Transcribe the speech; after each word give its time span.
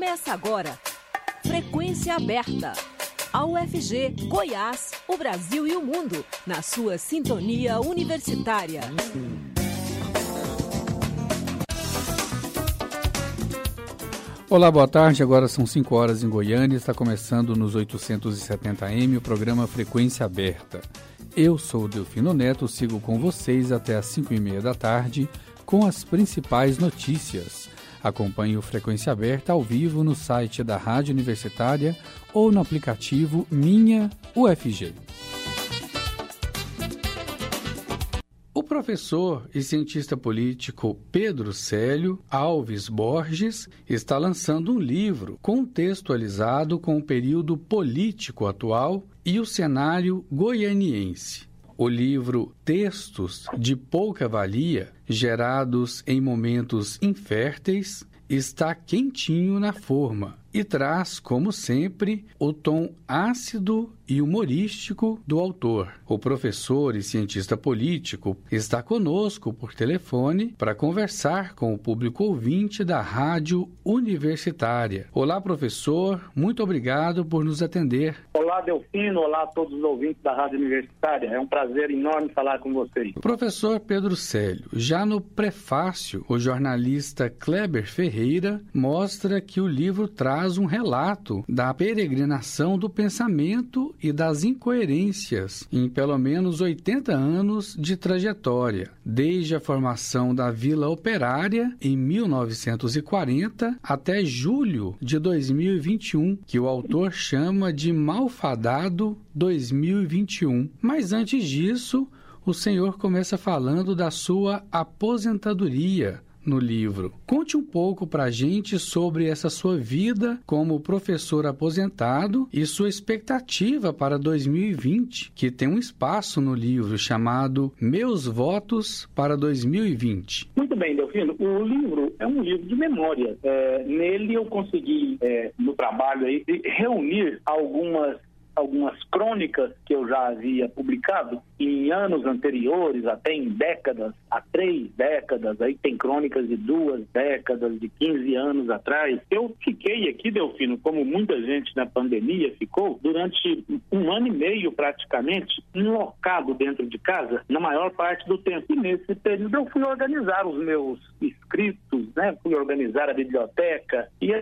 Começa 0.00 0.32
agora. 0.32 0.78
Frequência 1.42 2.14
aberta. 2.14 2.72
A 3.30 3.44
UFG, 3.44 4.28
Goiás, 4.28 4.92
o 5.06 5.14
Brasil 5.14 5.66
e 5.66 5.76
o 5.76 5.82
mundo, 5.84 6.24
na 6.46 6.62
sua 6.62 6.96
sintonia 6.96 7.78
universitária. 7.78 8.80
Olá, 14.48 14.70
boa 14.70 14.88
tarde. 14.88 15.22
Agora 15.22 15.46
são 15.46 15.66
5 15.66 15.94
horas 15.94 16.24
em 16.24 16.30
Goiânia. 16.30 16.78
Está 16.78 16.94
começando 16.94 17.54
nos 17.54 17.76
870M 17.76 19.18
o 19.18 19.20
programa 19.20 19.66
Frequência 19.66 20.24
Aberta. 20.24 20.80
Eu 21.36 21.58
sou 21.58 21.84
o 21.84 21.88
Delfino 21.88 22.32
Neto, 22.32 22.66
sigo 22.66 23.00
com 23.00 23.18
vocês 23.18 23.70
até 23.70 23.96
às 23.96 24.06
5 24.06 24.32
e 24.32 24.40
meia 24.40 24.62
da 24.62 24.74
tarde 24.74 25.28
com 25.66 25.84
as 25.84 26.04
principais 26.04 26.78
notícias. 26.78 27.68
Acompanhe 28.02 28.56
o 28.56 28.62
Frequência 28.62 29.12
Aberta 29.12 29.52
ao 29.52 29.62
vivo 29.62 30.02
no 30.02 30.14
site 30.14 30.64
da 30.64 30.76
Rádio 30.76 31.12
Universitária 31.12 31.96
ou 32.32 32.50
no 32.50 32.60
aplicativo 32.60 33.46
Minha 33.50 34.10
UFG. 34.34 34.94
O 38.52 38.62
professor 38.62 39.48
e 39.54 39.62
cientista 39.62 40.16
político 40.16 40.98
Pedro 41.10 41.52
Célio 41.52 42.18
Alves 42.28 42.88
Borges 42.88 43.68
está 43.88 44.18
lançando 44.18 44.72
um 44.72 44.78
livro 44.78 45.38
contextualizado 45.40 46.78
com 46.78 46.98
o 46.98 47.02
período 47.02 47.56
político 47.56 48.46
atual 48.46 49.04
e 49.24 49.38
o 49.38 49.46
cenário 49.46 50.24
goianiense. 50.30 51.48
O 51.76 51.88
livro 51.88 52.54
Textos 52.64 53.46
de 53.56 53.74
Pouca 53.74 54.28
Valia, 54.28 54.92
gerados 55.10 56.04
em 56.06 56.20
momentos 56.20 56.96
inférteis, 57.02 58.06
está 58.28 58.74
quentinho 58.76 59.58
na 59.58 59.72
forma 59.72 60.38
e 60.52 60.64
traz, 60.64 61.18
como 61.18 61.52
sempre, 61.52 62.24
o 62.38 62.52
tom 62.52 62.92
ácido 63.06 63.92
e 64.08 64.20
humorístico 64.20 65.20
do 65.24 65.38
autor. 65.38 65.92
O 66.06 66.18
professor 66.18 66.96
e 66.96 67.02
cientista 67.02 67.56
político 67.56 68.36
está 68.50 68.82
conosco 68.82 69.52
por 69.52 69.72
telefone 69.72 70.54
para 70.58 70.74
conversar 70.74 71.54
com 71.54 71.72
o 71.72 71.78
público 71.78 72.24
ouvinte 72.24 72.82
da 72.82 73.00
Rádio 73.00 73.68
Universitária. 73.84 75.06
Olá, 75.12 75.40
professor, 75.40 76.20
muito 76.34 76.62
obrigado 76.62 77.24
por 77.24 77.44
nos 77.44 77.62
atender. 77.62 78.16
Olá, 78.34 78.60
Delfino, 78.60 79.20
olá 79.20 79.44
a 79.44 79.46
todos 79.46 79.72
os 79.72 79.84
ouvintes 79.84 80.20
da 80.22 80.34
Rádio 80.34 80.58
Universitária. 80.58 81.28
É 81.28 81.38
um 81.38 81.46
prazer 81.46 81.90
enorme 81.90 82.28
falar 82.30 82.58
com 82.58 82.72
vocês. 82.72 83.14
Professor 83.14 83.78
Pedro 83.78 84.16
Célio, 84.16 84.64
já 84.72 84.99
no 85.04 85.20
prefácio, 85.20 86.24
o 86.28 86.38
jornalista 86.38 87.30
Kleber 87.30 87.86
Ferreira 87.86 88.60
mostra 88.72 89.40
que 89.40 89.60
o 89.60 89.66
livro 89.66 90.08
traz 90.08 90.58
um 90.58 90.64
relato 90.64 91.44
da 91.48 91.72
peregrinação 91.72 92.78
do 92.78 92.88
pensamento 92.88 93.94
e 94.02 94.12
das 94.12 94.44
incoerências 94.44 95.66
em 95.72 95.88
pelo 95.88 96.16
menos 96.18 96.60
80 96.60 97.12
anos 97.12 97.76
de 97.78 97.96
trajetória, 97.96 98.90
desde 99.04 99.54
a 99.54 99.60
formação 99.60 100.34
da 100.34 100.50
Vila 100.50 100.88
Operária 100.88 101.74
em 101.80 101.96
1940 101.96 103.78
até 103.82 104.24
julho 104.24 104.96
de 105.00 105.18
2021, 105.18 106.36
que 106.46 106.58
o 106.58 106.66
autor 106.66 107.12
chama 107.12 107.72
de 107.72 107.92
Malfadado 107.92 109.16
2021. 109.34 110.68
Mas 110.80 111.12
antes 111.12 111.44
disso, 111.44 112.08
o 112.50 112.54
senhor 112.54 112.98
começa 112.98 113.38
falando 113.38 113.94
da 113.94 114.10
sua 114.10 114.64
aposentadoria 114.72 116.20
no 116.44 116.58
livro. 116.58 117.12
Conte 117.24 117.56
um 117.56 117.64
pouco 117.64 118.08
para 118.08 118.24
a 118.24 118.30
gente 118.30 118.76
sobre 118.76 119.28
essa 119.28 119.48
sua 119.48 119.76
vida 119.76 120.40
como 120.44 120.80
professor 120.80 121.46
aposentado 121.46 122.48
e 122.52 122.66
sua 122.66 122.88
expectativa 122.88 123.92
para 123.92 124.18
2020, 124.18 125.30
que 125.32 125.48
tem 125.48 125.68
um 125.68 125.78
espaço 125.78 126.40
no 126.40 126.52
livro 126.52 126.98
chamado 126.98 127.72
Meus 127.80 128.26
Votos 128.26 129.08
para 129.14 129.36
2020. 129.36 130.50
Muito 130.56 130.74
bem, 130.74 130.96
Delfino. 130.96 131.36
O 131.38 131.62
livro 131.62 132.12
é 132.18 132.26
um 132.26 132.42
livro 132.42 132.66
de 132.66 132.74
memória. 132.74 133.38
É, 133.44 133.84
nele 133.84 134.34
eu 134.34 134.46
consegui, 134.46 135.18
é, 135.20 135.52
no 135.56 135.74
trabalho 135.74 136.26
aí, 136.26 136.42
reunir 136.64 137.40
algumas 137.46 138.18
algumas 138.54 139.02
crônicas 139.04 139.72
que 139.86 139.94
eu 139.94 140.06
já 140.06 140.28
havia 140.28 140.68
publicado 140.68 141.40
em 141.58 141.92
anos 141.92 142.24
anteriores, 142.24 143.04
até 143.06 143.32
em 143.32 143.48
décadas, 143.48 144.14
há 144.30 144.40
três 144.40 144.90
décadas, 144.96 145.60
aí 145.60 145.76
tem 145.76 145.96
crônicas 145.96 146.48
de 146.48 146.56
duas 146.56 147.06
décadas, 147.12 147.78
de 147.78 147.88
15 147.88 148.34
anos 148.34 148.70
atrás. 148.70 149.20
Eu 149.30 149.54
fiquei 149.62 150.08
aqui, 150.08 150.30
Delfino, 150.30 150.78
como 150.78 151.04
muita 151.04 151.40
gente 151.42 151.74
na 151.76 151.86
pandemia 151.86 152.54
ficou, 152.56 152.98
durante 153.02 153.64
um 153.92 154.10
ano 154.12 154.28
e 154.28 154.30
meio 154.30 154.72
praticamente, 154.72 155.62
enlocado 155.74 156.54
dentro 156.54 156.86
de 156.86 156.98
casa, 156.98 157.42
na 157.48 157.60
maior 157.60 157.90
parte 157.90 158.26
do 158.26 158.38
tempo. 158.38 158.72
E 158.72 158.76
nesse 158.76 159.14
período 159.14 159.56
eu 159.56 159.66
fui 159.66 159.82
organizar 159.82 160.46
os 160.46 160.58
meus 160.58 160.98
escritos, 161.20 162.06
né? 162.14 162.36
fui 162.42 162.54
organizar 162.54 163.10
a 163.10 163.14
biblioteca 163.14 164.08
e 164.20 164.32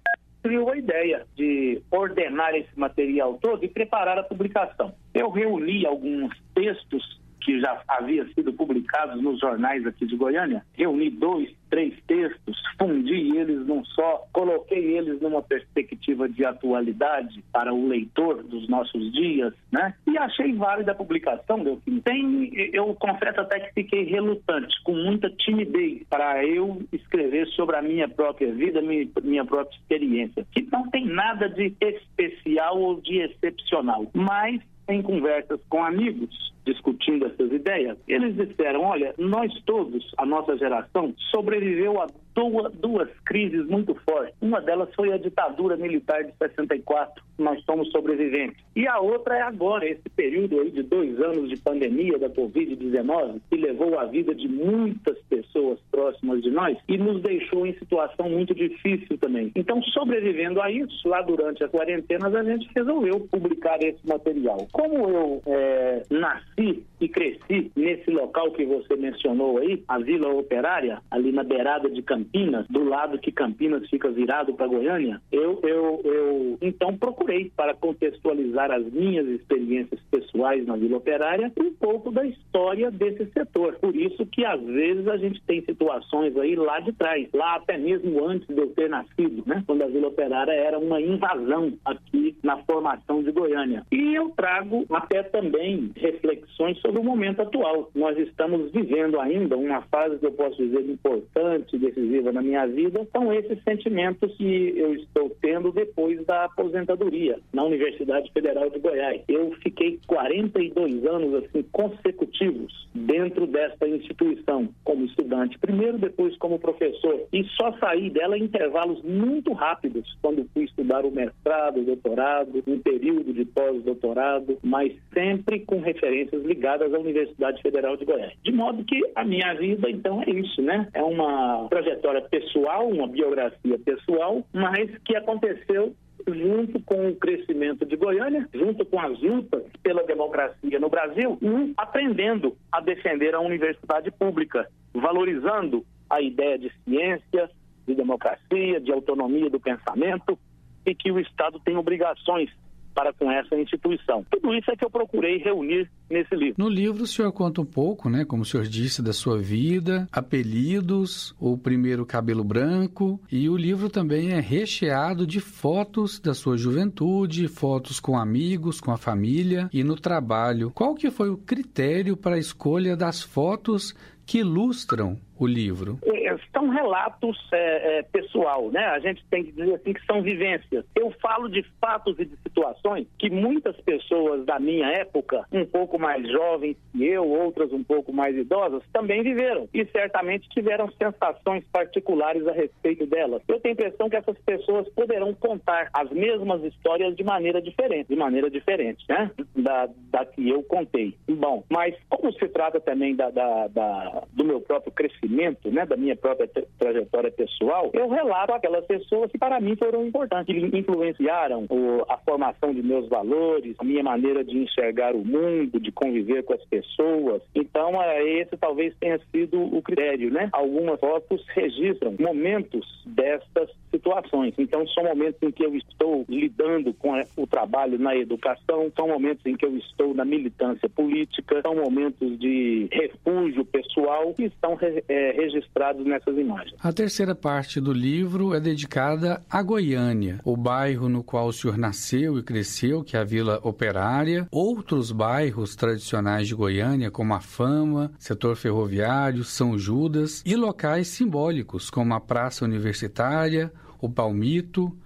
criou 0.43 0.71
a 0.71 0.77
ideia 0.77 1.27
de 1.37 1.83
ordenar 1.91 2.55
esse 2.55 2.79
material 2.79 3.39
todo 3.41 3.65
e 3.65 3.69
preparar 3.69 4.19
a 4.19 4.23
publicação. 4.23 4.95
Eu 5.13 5.31
reuni 5.31 5.87
alguns 5.87 6.33
textos 6.55 7.19
que 7.41 7.61
já 7.61 7.81
haviam 7.89 8.27
sido 8.29 8.53
publicados 8.53 9.21
nos 9.23 9.39
jornais 9.41 9.87
aqui 9.87 10.07
de 10.07 10.17
Goiânia, 10.17 10.65
reuni 10.75 11.11
dois, 11.11 11.51
três 11.71 11.95
textos, 12.07 12.57
fundi 12.79 13.37
eles 13.37 13.67
num 13.67 13.85
só, 13.85 14.27
coloquei 14.33 14.97
eles 14.97 15.21
numa 15.21 15.43
perspectiva 15.43 16.29
de 16.29 16.45
atualidade 16.45 17.43
para 17.53 17.73
o 17.73 17.87
leitor 17.89 18.43
dos 18.43 18.69
nossos 18.69 19.13
dias, 19.13 19.53
né? 19.71 19.95
E 20.07 20.17
achei 20.19 20.53
válida 20.55 20.93
a 20.93 20.95
publicação, 20.95 21.63
Delfim. 21.63 22.01
Tem, 22.01 22.51
eu 22.73 22.95
confesso 22.95 23.41
até 23.41 23.61
que 23.61 23.75
fiquei 23.75 24.05
relutante, 24.05 24.75
com 24.83 24.93
muita 24.93 25.31
timidez, 25.31 26.03
para 26.09 26.45
eu 26.45 26.83
escrever 26.93 27.47
sobre 27.49 27.77
a 27.77 27.83
minha 27.83 28.09
própria 28.09 28.53
vida, 28.53 28.81
minha, 28.81 29.07
minha 29.23 29.45
própria 29.45 29.77
experiência, 29.77 30.47
que 30.53 30.67
não 30.71 30.89
tem 30.91 31.07
nada 31.07 31.49
de 31.49 31.75
especial 31.81 32.81
ou 32.81 33.01
de 33.01 33.19
excepcional, 33.19 34.07
mas 34.15 34.61
em 34.89 35.03
conversas 35.03 35.61
com 35.69 35.85
amigos, 35.85 36.49
discutindo 36.69 37.27
essas 37.27 37.51
ideias, 37.51 37.97
eles 38.07 38.37
disseram: 38.37 38.83
olha, 38.83 39.15
nós 39.17 39.53
todos, 39.65 40.13
a 40.19 40.27
nossa 40.27 40.57
geração, 40.57 41.15
sobreviveu 41.31 42.01
a 42.01 42.07
duas, 42.39 42.73
duas 42.75 43.09
crises 43.25 43.67
muito 43.67 43.95
fortes. 44.09 44.35
Uma 44.41 44.61
delas 44.61 44.89
foi 44.95 45.13
a 45.13 45.19
ditadura 45.19 45.77
militar 45.77 46.23
de 46.23 46.33
64, 46.39 47.23
nós 47.39 47.63
somos 47.65 47.91
sobreviventes. 47.91 48.63
E 48.77 48.87
a 48.87 49.01
outra 49.01 49.37
é 49.37 49.43
agora, 49.43 49.89
esse 49.89 50.09
período 50.15 50.61
aí 50.61 50.71
de 50.71 50.83
dois 50.83 51.21
anos 51.21 51.49
de 51.49 51.57
pandemia 51.57 52.19
da 52.19 52.29
Covid-19, 52.31 53.41
que 53.51 53.57
levou 53.57 53.99
a 53.99 54.05
vida 54.05 54.35
de 54.35 54.47
muitas 54.47 55.19
pessoas 55.29 55.79
próximas 55.91 56.43
de 56.43 56.51
nós 56.51 56.77
e 56.89 56.97
nos 56.97 57.21
deixou 57.23 57.67
em 57.67 57.75
situação 57.75 58.31
muito 58.31 58.55
difícil 58.55 59.19
também. 59.19 59.51
Então, 59.57 59.83
sobrevivendo 59.83 60.61
a 60.61 60.71
isso, 60.71 61.09
lá 61.09 61.23
durante 61.23 61.65
as 61.65 61.71
quarentenas, 61.71 62.35
a 62.35 62.43
gente 62.45 62.69
resolveu 62.75 63.21
publicar 63.31 63.83
esse 63.83 64.07
material. 64.07 64.67
Como 64.73 65.09
eu 65.09 65.43
é, 65.47 66.03
nasci 66.11 66.58
e 67.01 67.09
cresci 67.09 67.71
nesse 67.77 68.11
local 68.11 68.51
que 68.51 68.65
você 68.65 68.97
mencionou 68.97 69.59
aí, 69.59 69.83
a 69.87 69.99
Vila 69.99 70.29
Operária, 70.35 71.01
ali 71.11 71.31
na 71.31 71.45
beirada 71.45 71.89
de 71.89 72.03
Campinas, 72.03 72.67
do 72.69 72.85
lado 72.85 73.19
que 73.19 73.31
Campinas 73.31 73.89
fica 73.89 74.11
virado 74.11 74.53
para 74.55 74.67
Goiânia, 74.67 75.21
eu, 75.31 75.61
eu, 75.63 76.01
eu 76.05 76.59
então 76.61 76.97
procurei 76.97 77.53
para 77.57 77.75
contextualizar 77.75 78.73
as 78.73 78.85
minhas 78.93 79.27
experiências 79.29 80.01
pessoais 80.11 80.67
na 80.67 80.77
Vila 80.77 80.97
Operária 80.97 81.53
um 81.61 81.73
pouco 81.73 82.11
da 82.11 82.27
história 82.27 82.91
desse 82.91 83.27
setor. 83.27 83.77
Por 83.77 83.95
isso 83.95 84.27
que 84.27 84.45
às 84.45 84.61
vezes 84.63 85.07
a 85.07 85.17
gente 85.17 85.41
tem 85.43 85.63
situações 85.63 86.37
aí 86.37 86.57
lá 86.57 86.81
de 86.81 86.93
trás, 86.93 87.29
lá 87.33 87.57
até 87.57 87.79
mesmo 87.79 88.27
antes 88.27 88.49
de 88.49 88.61
eu 88.61 88.71
ter 88.71 88.89
nascido, 88.89 89.45
né? 89.47 89.63
Quando 89.67 89.83
a 89.83 89.87
Vila 89.87 90.09
Operária 90.09 90.53
era 90.53 90.79
uma 90.79 91.01
invasão 91.01 91.73
aqui 91.85 92.37
na 92.43 92.57
formação 92.65 93.23
de 93.23 93.31
Goiânia. 93.31 93.85
E 93.93 94.15
eu 94.15 94.31
trago 94.31 94.85
até 94.91 95.23
também 95.23 95.93
reflexões 95.95 96.48
sobre 96.81 97.01
o 97.01 97.05
momento 97.05 97.43
atual. 97.43 97.91
Nós 97.95 98.19
estamos 98.19 98.71
vivendo 98.73 99.21
ainda 99.21 99.57
uma 99.57 99.83
fase 99.83 100.19
que 100.19 100.27
eu 100.27 100.33
posso 100.33 100.57
dizer 100.57 100.89
importante, 100.89 101.79
decisiva 101.79 102.33
na 102.33 102.43
minha 102.43 102.67
vida. 102.67 103.07
São 103.13 103.33
esses 103.33 103.63
sentimentos 103.63 104.35
que 104.37 104.75
eu 104.77 104.95
estou 104.95 105.31
tendo 105.41 105.73
depois 105.73 106.25
da 106.27 106.45
aposentadoria 106.45 107.39
na 107.53 107.65
Universidade 107.65 108.31
Federal 108.33 108.71
de 108.71 108.79
Goiás. 108.79 109.23
Eu 109.29 109.53
fiquei 109.63 110.01
42 110.07 111.07
anos 111.07 111.35
assim 111.35 111.63
consecutivos 111.73 112.89
dentro 112.95 113.47
desta 113.47 113.87
instituição 113.89 114.69
como 114.85 115.05
estudante, 115.05 115.59
primeiro, 115.59 115.99
depois 115.99 116.37
como 116.39 116.59
professor, 116.59 117.27
e 117.33 117.45
só 117.45 117.73
saí 117.79 118.11
dela 118.11 118.37
em 118.37 118.45
intervalos 118.45 119.03
muito 119.03 119.53
rápidos 119.53 120.17
quando 120.21 120.49
fui 120.53 120.65
estudar 120.65 121.05
o 121.05 121.11
mestrado, 121.11 121.81
o 121.81 121.85
doutorado, 121.85 122.63
um 122.67 122.79
período 122.79 123.33
de 123.33 123.45
pós-doutorado, 123.45 124.59
mas 124.63 124.93
sempre 125.13 125.61
com 125.61 125.81
referência 125.81 126.28
ciências 126.29 126.45
ligadas 126.45 126.93
à 126.93 126.99
Universidade 126.99 127.61
Federal 127.63 127.97
de 127.97 128.05
Goiás. 128.05 128.33
De 128.43 128.53
modo 128.53 128.85
que 128.85 129.01
a 129.15 129.25
minha 129.25 129.55
vida, 129.55 129.91
então, 129.91 130.23
é 130.23 130.31
isso, 130.31 130.63
né? 130.63 130.89
É 130.93 131.03
uma 131.03 131.67
trajetória 131.69 132.23
pessoal, 132.23 132.89
uma 132.89 133.09
biografia 133.09 133.79
pessoal, 133.79 134.45
mas 134.53 134.91
que 135.05 135.17
aconteceu 135.17 135.95
junto 136.27 136.81
com 136.81 137.09
o 137.09 137.17
crescimento 137.17 137.87
de 137.87 137.97
Goiânia, 137.97 138.47
junto 138.53 138.85
com 138.85 139.01
as 139.01 139.19
lutas 139.21 139.63
pela 139.83 140.05
democracia 140.05 140.79
no 140.79 140.89
Brasil 140.89 141.39
e 141.41 141.73
aprendendo 141.77 142.57
a 142.71 142.81
defender 142.81 143.35
a 143.35 143.41
universidade 143.41 144.11
pública, 144.11 144.69
valorizando 144.93 145.85
a 146.11 146.21
ideia 146.21 146.59
de 146.59 146.71
ciência, 146.85 147.51
de 147.87 147.95
democracia, 147.95 148.81
de 148.81 148.93
autonomia 148.93 149.49
do 149.49 149.61
pensamento 149.61 150.39
e 150.85 150.95
que 150.95 151.11
o 151.11 151.19
Estado 151.19 151.61
tem 151.61 151.77
obrigações 151.77 152.51
para 152.99 153.13
com 153.13 153.31
essa 153.31 153.55
instituição. 153.55 154.27
Tudo 154.29 154.53
isso 154.53 154.69
é 154.73 154.77
que 154.77 154.85
eu 154.85 154.91
procurei 154.91 155.39
reunir 155.39 155.89
nesse 156.11 156.35
livro. 156.35 156.57
No 156.59 156.69
livro 156.69 157.05
o 157.05 157.07
senhor 157.07 157.31
conta 157.31 157.61
um 157.61 157.65
pouco, 157.65 158.11
né, 158.11 158.25
como 158.25 158.43
o 158.43 158.45
senhor 158.45 158.67
disse, 158.67 159.01
da 159.01 159.13
sua 159.13 159.39
vida, 159.39 160.09
apelidos, 160.11 161.33
o 161.39 161.57
primeiro 161.57 162.05
cabelo 162.05 162.43
branco, 162.43 163.21
e 163.31 163.49
o 163.49 163.57
livro 163.57 163.89
também 163.89 164.33
é 164.33 164.41
recheado 164.41 165.25
de 165.25 165.39
fotos 165.39 166.19
da 166.19 166.35
sua 166.35 166.57
juventude, 166.57 167.47
fotos 167.47 168.01
com 168.01 168.19
amigos, 168.19 168.81
com 168.81 168.91
a 168.91 168.97
família 168.97 169.71
e 169.73 169.85
no 169.85 169.95
trabalho. 169.95 170.73
Qual 170.75 170.97
que 170.97 171.09
foi 171.09 171.31
o 171.31 171.37
critério 171.37 172.17
para 172.17 172.35
a 172.35 172.41
escolha 172.41 172.97
das 172.97 173.23
fotos 173.23 173.95
que 174.29 174.41
ilustram 174.41 175.19
o 175.39 175.47
livro? 175.47 175.99
É, 176.05 176.37
são 176.53 176.69
relatos 176.69 177.39
é, 177.51 177.99
é, 177.99 178.03
pessoal, 178.03 178.71
né? 178.71 178.85
A 178.87 178.99
gente 178.99 179.25
tem 179.31 179.45
que 179.45 179.53
dizer 179.53 179.75
assim 179.75 179.95
que 179.95 180.05
são 180.05 180.21
vivências. 180.21 180.85
Eu 180.95 181.11
falo 181.23 181.49
de 181.49 181.65
fatos 181.81 182.19
e 182.19 182.27
de 182.27 182.37
situações 182.43 183.07
que 183.19 183.31
muitas 183.31 183.75
pessoas 183.77 184.45
da 184.45 184.59
minha 184.59 184.87
época, 184.89 185.47
um 185.51 185.65
pouco 185.65 185.99
mais 185.99 186.29
jovens 186.31 186.77
que 186.93 187.07
eu, 187.07 187.27
outras 187.27 187.73
um 187.73 187.83
pouco 187.83 188.13
mais 188.13 188.37
idosas, 188.37 188.83
também 188.93 189.23
viveram 189.23 189.67
e 189.73 189.87
certamente 189.87 190.49
tiveram 190.51 190.91
sensações 190.93 191.65
particulares 191.73 192.47
a 192.47 192.53
respeito 192.53 193.07
delas. 193.07 193.41
Eu 193.49 193.61
tenho 193.61 193.73
a 193.73 193.81
impressão 193.81 194.11
que 194.11 194.17
essas 194.17 194.37
pessoas 194.39 194.87
poderão 194.91 195.33
contar 195.33 195.89
as 195.95 196.11
mesmas 196.11 196.63
histórias 196.65 197.17
de 197.17 197.25
maneira 197.25 197.63
diferente, 197.63 198.09
de 198.09 198.17
maneira 198.17 198.51
diferente, 198.51 199.05
né? 199.09 199.31
Da, 199.57 199.89
da 200.11 200.27
que 200.27 200.47
eu 200.49 200.63
contei. 200.65 201.15
Bom, 201.29 201.65
mas 201.71 201.95
como 202.11 202.33
se 202.33 202.49
trata 202.49 202.81
também 202.81 203.15
da, 203.15 203.31
da, 203.31 203.69
da 203.69 204.18
do 204.33 204.45
meu 204.45 204.61
próprio 204.61 204.93
crescimento 204.93 205.71
né, 205.71 205.87
da 205.87 205.97
minha 205.97 206.17
própria 206.17 206.49
trajetória 206.79 207.31
pessoal, 207.31 207.91
eu 207.93 208.09
relato 208.09 208.53
aquelas 208.53 208.85
pessoas 208.87 209.31
que 209.31 209.39
para 209.39 209.61
mim 209.61 209.77
foram 209.77 210.07
importantes, 210.07 210.55
que 210.55 210.79
influenciaram 210.79 211.67
o, 211.69 212.05
a 212.09 212.17
formação 212.19 212.73
de 212.73 212.83
meus 212.83 213.09
valores, 213.09 213.77
a 213.79 213.85
minha 213.85 214.03
maneira 214.03 214.45
de 214.45 214.57
enxergar 214.59 215.15
o 215.15 215.25
mundo, 215.25 215.81
de 215.81 215.93
conviver 215.93 216.43
com 216.45 216.55
as 216.55 216.65
pessoas. 216.65 217.43
Então, 217.55 218.01
é, 218.03 218.23
esse 218.41 218.57
talvez 218.57 218.95
tenha 218.99 219.19
sido 219.31 219.61
o 219.61 219.83
critério, 219.83 220.31
né? 220.31 220.49
Algumas 220.53 220.99
fotos 221.01 221.45
registram 221.49 222.15
momentos 222.19 222.87
destas 223.07 223.71
situações. 223.91 224.55
Então, 224.59 224.87
são 224.89 225.05
momentos 225.05 225.43
em 225.43 225.51
que 225.51 225.65
eu 225.65 225.75
estou 225.77 226.25
lidando 226.29 226.93
com 226.95 227.13
o 227.37 227.47
trabalho 227.47 227.99
na 227.99 228.17
educação, 228.17 228.91
são 228.95 229.09
momentos 229.09 229.45
em 229.47 229.57
que 229.57 229.65
eu 229.65 229.77
estou 229.77 230.15
na 230.15 230.25
militância 230.25 230.89
política, 230.89 231.61
são 231.63 231.75
momentos 231.75 232.39
de 232.39 232.89
refúgio 232.93 233.65
pessoal 233.65 234.08
que 234.35 234.45
estão 234.45 234.79
é, 234.81 235.33
registrados 235.33 236.05
nessas 236.05 236.37
imagens. 236.37 236.75
A 236.83 236.93
terceira 236.93 237.35
parte 237.35 237.81
do 237.81 237.93
livro 237.93 238.55
é 238.55 238.61
dedicada 238.61 239.43
a 239.51 239.63
Goiânia, 239.63 240.41
o 240.45 240.57
bairro 240.57 241.09
no 241.09 241.23
qual 241.23 241.47
o 241.47 241.53
senhor 241.53 241.77
nasceu 241.77 242.39
e 242.39 242.43
cresceu, 242.43 243.03
que 243.03 243.17
é 243.17 243.21
a 243.21 243.25
Vila 243.25 243.61
Operária, 243.63 244.47
outros 244.51 245.13
bairros 245.13 245.75
tradicionais 245.77 246.49
de 246.49 246.55
Goiânia, 246.55 247.11
como 247.11 247.35
a 247.35 247.41
Fama, 247.41 248.13
setor 248.19 248.57
ferroviário, 248.57 249.45
São 249.45 249.79
Judas, 249.79 250.43
e 250.45 250.57
locais 250.57 251.09
simbólicos, 251.09 251.91
como 251.91 252.15
a 252.15 252.21
Praça 252.21 252.65
Universitária, 252.65 253.73
o 254.01 254.09
Palmito. 254.09 254.97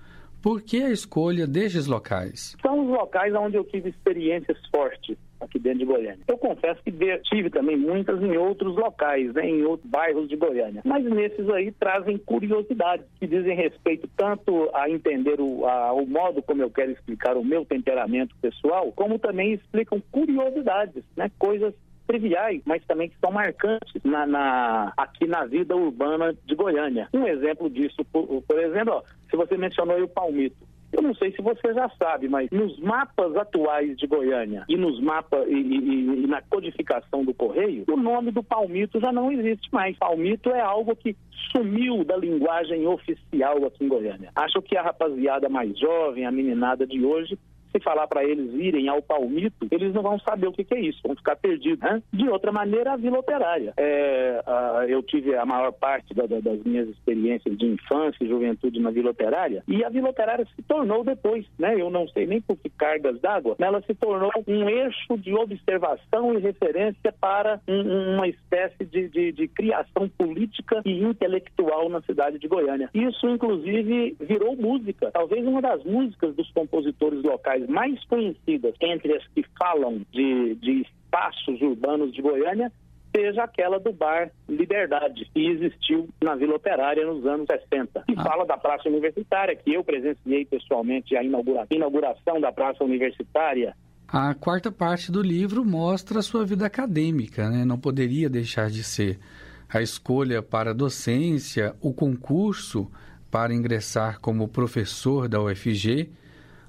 Por 0.40 0.60
que 0.60 0.82
a 0.82 0.90
escolha 0.90 1.46
destes 1.46 1.87
locais? 1.87 2.56
São 2.60 2.81
os 2.81 2.88
locais 2.88 3.32
onde 3.34 3.56
eu 3.56 3.64
tive 3.64 3.90
experiências 3.90 4.58
fortes 4.75 5.16
aqui 5.44 5.59
dentro 5.59 5.81
de 5.81 5.85
Goiânia. 5.85 6.19
Eu 6.29 6.39
confesso 6.39 6.83
que 6.83 6.93
tive 7.25 7.50
também 7.50 7.77
muitas 7.77 8.23
em 8.23 8.37
outros 8.37 8.75
locais, 8.77 9.33
né, 9.35 9.47
em 9.47 9.62
outros 9.65 9.89
bairros 9.91 10.29
de 10.29 10.37
Goiânia. 10.37 10.83
Mas 10.85 11.05
nesses 11.05 11.49
aí 11.50 11.71
trazem 11.73 12.19
curiosidades 12.19 13.06
que 13.19 13.27
dizem 13.27 13.56
respeito 13.56 14.09
tanto 14.17 14.71
a 14.75 14.89
entender 14.89 15.41
o, 15.41 15.67
a, 15.67 15.93
o 15.93 16.06
modo 16.06 16.43
como 16.43 16.62
eu 16.62 16.71
quero 16.71 16.93
explicar 16.93 17.37
o 17.37 17.44
meu 17.44 17.65
temperamento 17.65 18.35
pessoal, 18.41 18.93
como 18.93 19.19
também 19.19 19.53
explicam 19.53 20.03
curiosidades, 20.11 21.05
né, 21.17 21.31
coisas 21.39 21.75
triviais, 22.06 22.61
mas 22.67 22.85
também 22.85 23.09
que 23.09 23.17
são 23.19 23.33
marcantes 23.33 24.03
na, 24.05 24.27
na, 24.27 24.93
aqui 24.97 25.27
na 25.27 25.44
vida 25.47 25.75
urbana 25.75 26.35
de 26.44 26.55
Goiânia. 26.55 27.09
Um 27.15 27.27
exemplo 27.27 27.71
disso, 27.71 28.05
por, 28.12 28.43
por 28.43 28.59
exemplo, 28.59 28.94
ó, 28.94 29.03
se 29.31 29.37
você 29.37 29.56
mencionou 29.56 30.03
o 30.03 30.09
Palmito. 30.09 30.56
Eu 30.93 31.03
não 31.03 31.15
sei 31.15 31.33
se 31.33 31.41
você 31.41 31.73
já 31.73 31.89
sabe, 31.99 32.29
mas 32.29 32.50
nos 32.50 32.79
mapas 32.79 33.35
atuais 33.37 33.97
de 33.97 34.06
Goiânia 34.06 34.65
e 34.69 34.77
nos 34.77 35.00
mapas 35.00 35.49
e, 35.49 35.55
e, 35.55 36.25
e, 36.25 36.27
na 36.27 36.43
codificação 36.43 37.25
do 37.25 37.33
correio, 37.33 37.85
o 37.89 37.97
nome 37.97 38.31
do 38.31 38.43
palmito 38.43 39.00
já 39.00 39.11
não 39.11 39.33
existe 39.33 39.73
mais. 39.73 39.97
Palmito 39.97 40.50
é 40.50 40.61
algo 40.61 40.94
que 40.94 41.17
sumiu 41.50 42.05
da 42.05 42.17
linguagem 42.17 42.87
oficial 42.87 43.65
aqui 43.65 43.85
em 43.85 43.89
Goiânia. 43.89 44.31
Acho 44.35 44.61
que 44.61 44.77
a 44.77 44.83
rapaziada 44.83 45.49
mais 45.49 45.79
jovem, 45.79 46.27
a 46.27 46.31
meninada 46.31 46.87
de 46.87 47.05
hoje, 47.05 47.39
se 47.72 47.82
falar 47.82 48.06
para 48.06 48.24
eles 48.24 48.52
irem 48.54 48.88
ao 48.88 49.02
palmito, 49.02 49.66
eles 49.70 49.92
não 49.94 50.02
vão 50.02 50.19
saber 50.20 50.46
o 50.46 50.52
que, 50.52 50.64
que 50.64 50.74
é 50.74 50.80
isso, 50.80 51.00
vão 51.04 51.16
ficar 51.16 51.36
perdidos. 51.36 51.80
Né? 51.80 52.02
De 52.12 52.28
outra 52.28 52.52
maneira, 52.52 52.92
a 52.92 52.96
Vila 52.96 53.19
Operária. 53.19 53.72
É, 53.76 54.42
a, 54.46 54.84
eu 54.88 55.02
tive 55.02 55.34
a 55.34 55.44
maior 55.44 55.72
parte 55.72 56.14
da, 56.14 56.26
da, 56.26 56.40
das 56.40 56.62
minhas 56.62 56.88
experiências 56.88 57.56
de 57.56 57.66
infância 57.66 58.22
e 58.22 58.28
juventude 58.28 58.80
na 58.80 58.90
Vila 58.90 59.10
Operária, 59.10 59.62
e 59.66 59.84
a 59.84 59.88
Vila 59.88 60.10
Operária 60.10 60.46
se 60.54 60.62
tornou 60.62 61.02
depois, 61.02 61.46
né? 61.58 61.74
eu 61.80 61.90
não 61.90 62.06
sei 62.08 62.26
nem 62.26 62.40
por 62.40 62.56
que 62.56 62.69
cargas 62.69 63.20
d'água, 63.20 63.56
ela 63.58 63.80
se 63.82 63.94
tornou 63.94 64.30
um 64.46 64.69
eixo 64.69 65.16
de 65.16 65.34
observação 65.34 66.34
e 66.34 66.38
referência 66.38 67.12
para 67.20 67.60
um, 67.69 68.14
uma 68.14 68.28
espécie 68.28 68.84
de, 68.84 69.08
de, 69.08 69.32
de 69.32 69.48
criação 69.48 70.08
política 70.08 70.82
e 70.84 71.02
intelectual 71.02 71.88
na 71.88 72.00
cidade 72.02 72.38
de 72.38 72.48
Goiânia. 72.48 72.90
Isso, 72.94 73.28
inclusive, 73.28 74.16
virou 74.20 74.56
música. 74.56 75.10
Talvez 75.12 75.46
uma 75.46 75.60
das 75.60 75.82
músicas 75.84 76.34
dos 76.34 76.50
compositores 76.50 77.22
locais 77.22 77.62
mais 77.69 78.03
conhecidas 78.05 78.75
entre 78.81 79.17
as 79.17 79.26
que 79.29 79.44
falam 79.59 80.03
de, 80.11 80.55
de 80.56 80.82
espaços 80.82 81.61
urbanos 81.61 82.12
de 82.12 82.23
Goiânia 82.23 82.73
seja 83.14 83.44
aquela 83.44 83.79
do 83.79 83.93
bar 83.93 84.31
Liberdade, 84.49 85.31
que 85.35 85.47
existiu 85.47 86.09
na 86.23 86.35
Vila 86.35 86.56
Operária 86.56 87.05
nos 87.05 87.25
anos 87.26 87.47
60. 87.47 88.05
E 88.09 88.14
ah. 88.17 88.23
fala 88.23 88.47
da 88.47 88.56
Praça 88.56 88.88
Universitária, 88.88 89.55
que 89.55 89.75
eu 89.75 89.85
presenciei 89.85 90.46
pessoalmente 90.46 91.15
a 91.15 91.22
inaugura 91.22 91.67
inauguração 91.70 92.41
da 92.41 92.51
Praça 92.51 92.82
Universitária. 92.82 93.77
A 94.08 94.34
quarta 94.34 94.70
parte 94.70 95.13
do 95.13 95.22
livro 95.22 95.65
mostra 95.65 96.19
a 96.19 96.22
sua 96.22 96.44
vida 96.44 96.67
acadêmica, 96.67 97.48
né? 97.48 97.65
não 97.65 97.79
poderia 97.79 98.29
deixar 98.29 98.70
de 98.70 98.82
ser. 98.82 99.19
A 99.72 99.81
escolha 99.81 100.43
para 100.43 100.70
a 100.70 100.75
docência, 100.75 101.75
o 101.81 101.94
concurso 101.94 102.91
para 103.31 103.55
ingressar 103.55 104.20
como 104.20 104.48
professor 104.48 105.29
da 105.29 105.41
UFG 105.41 106.10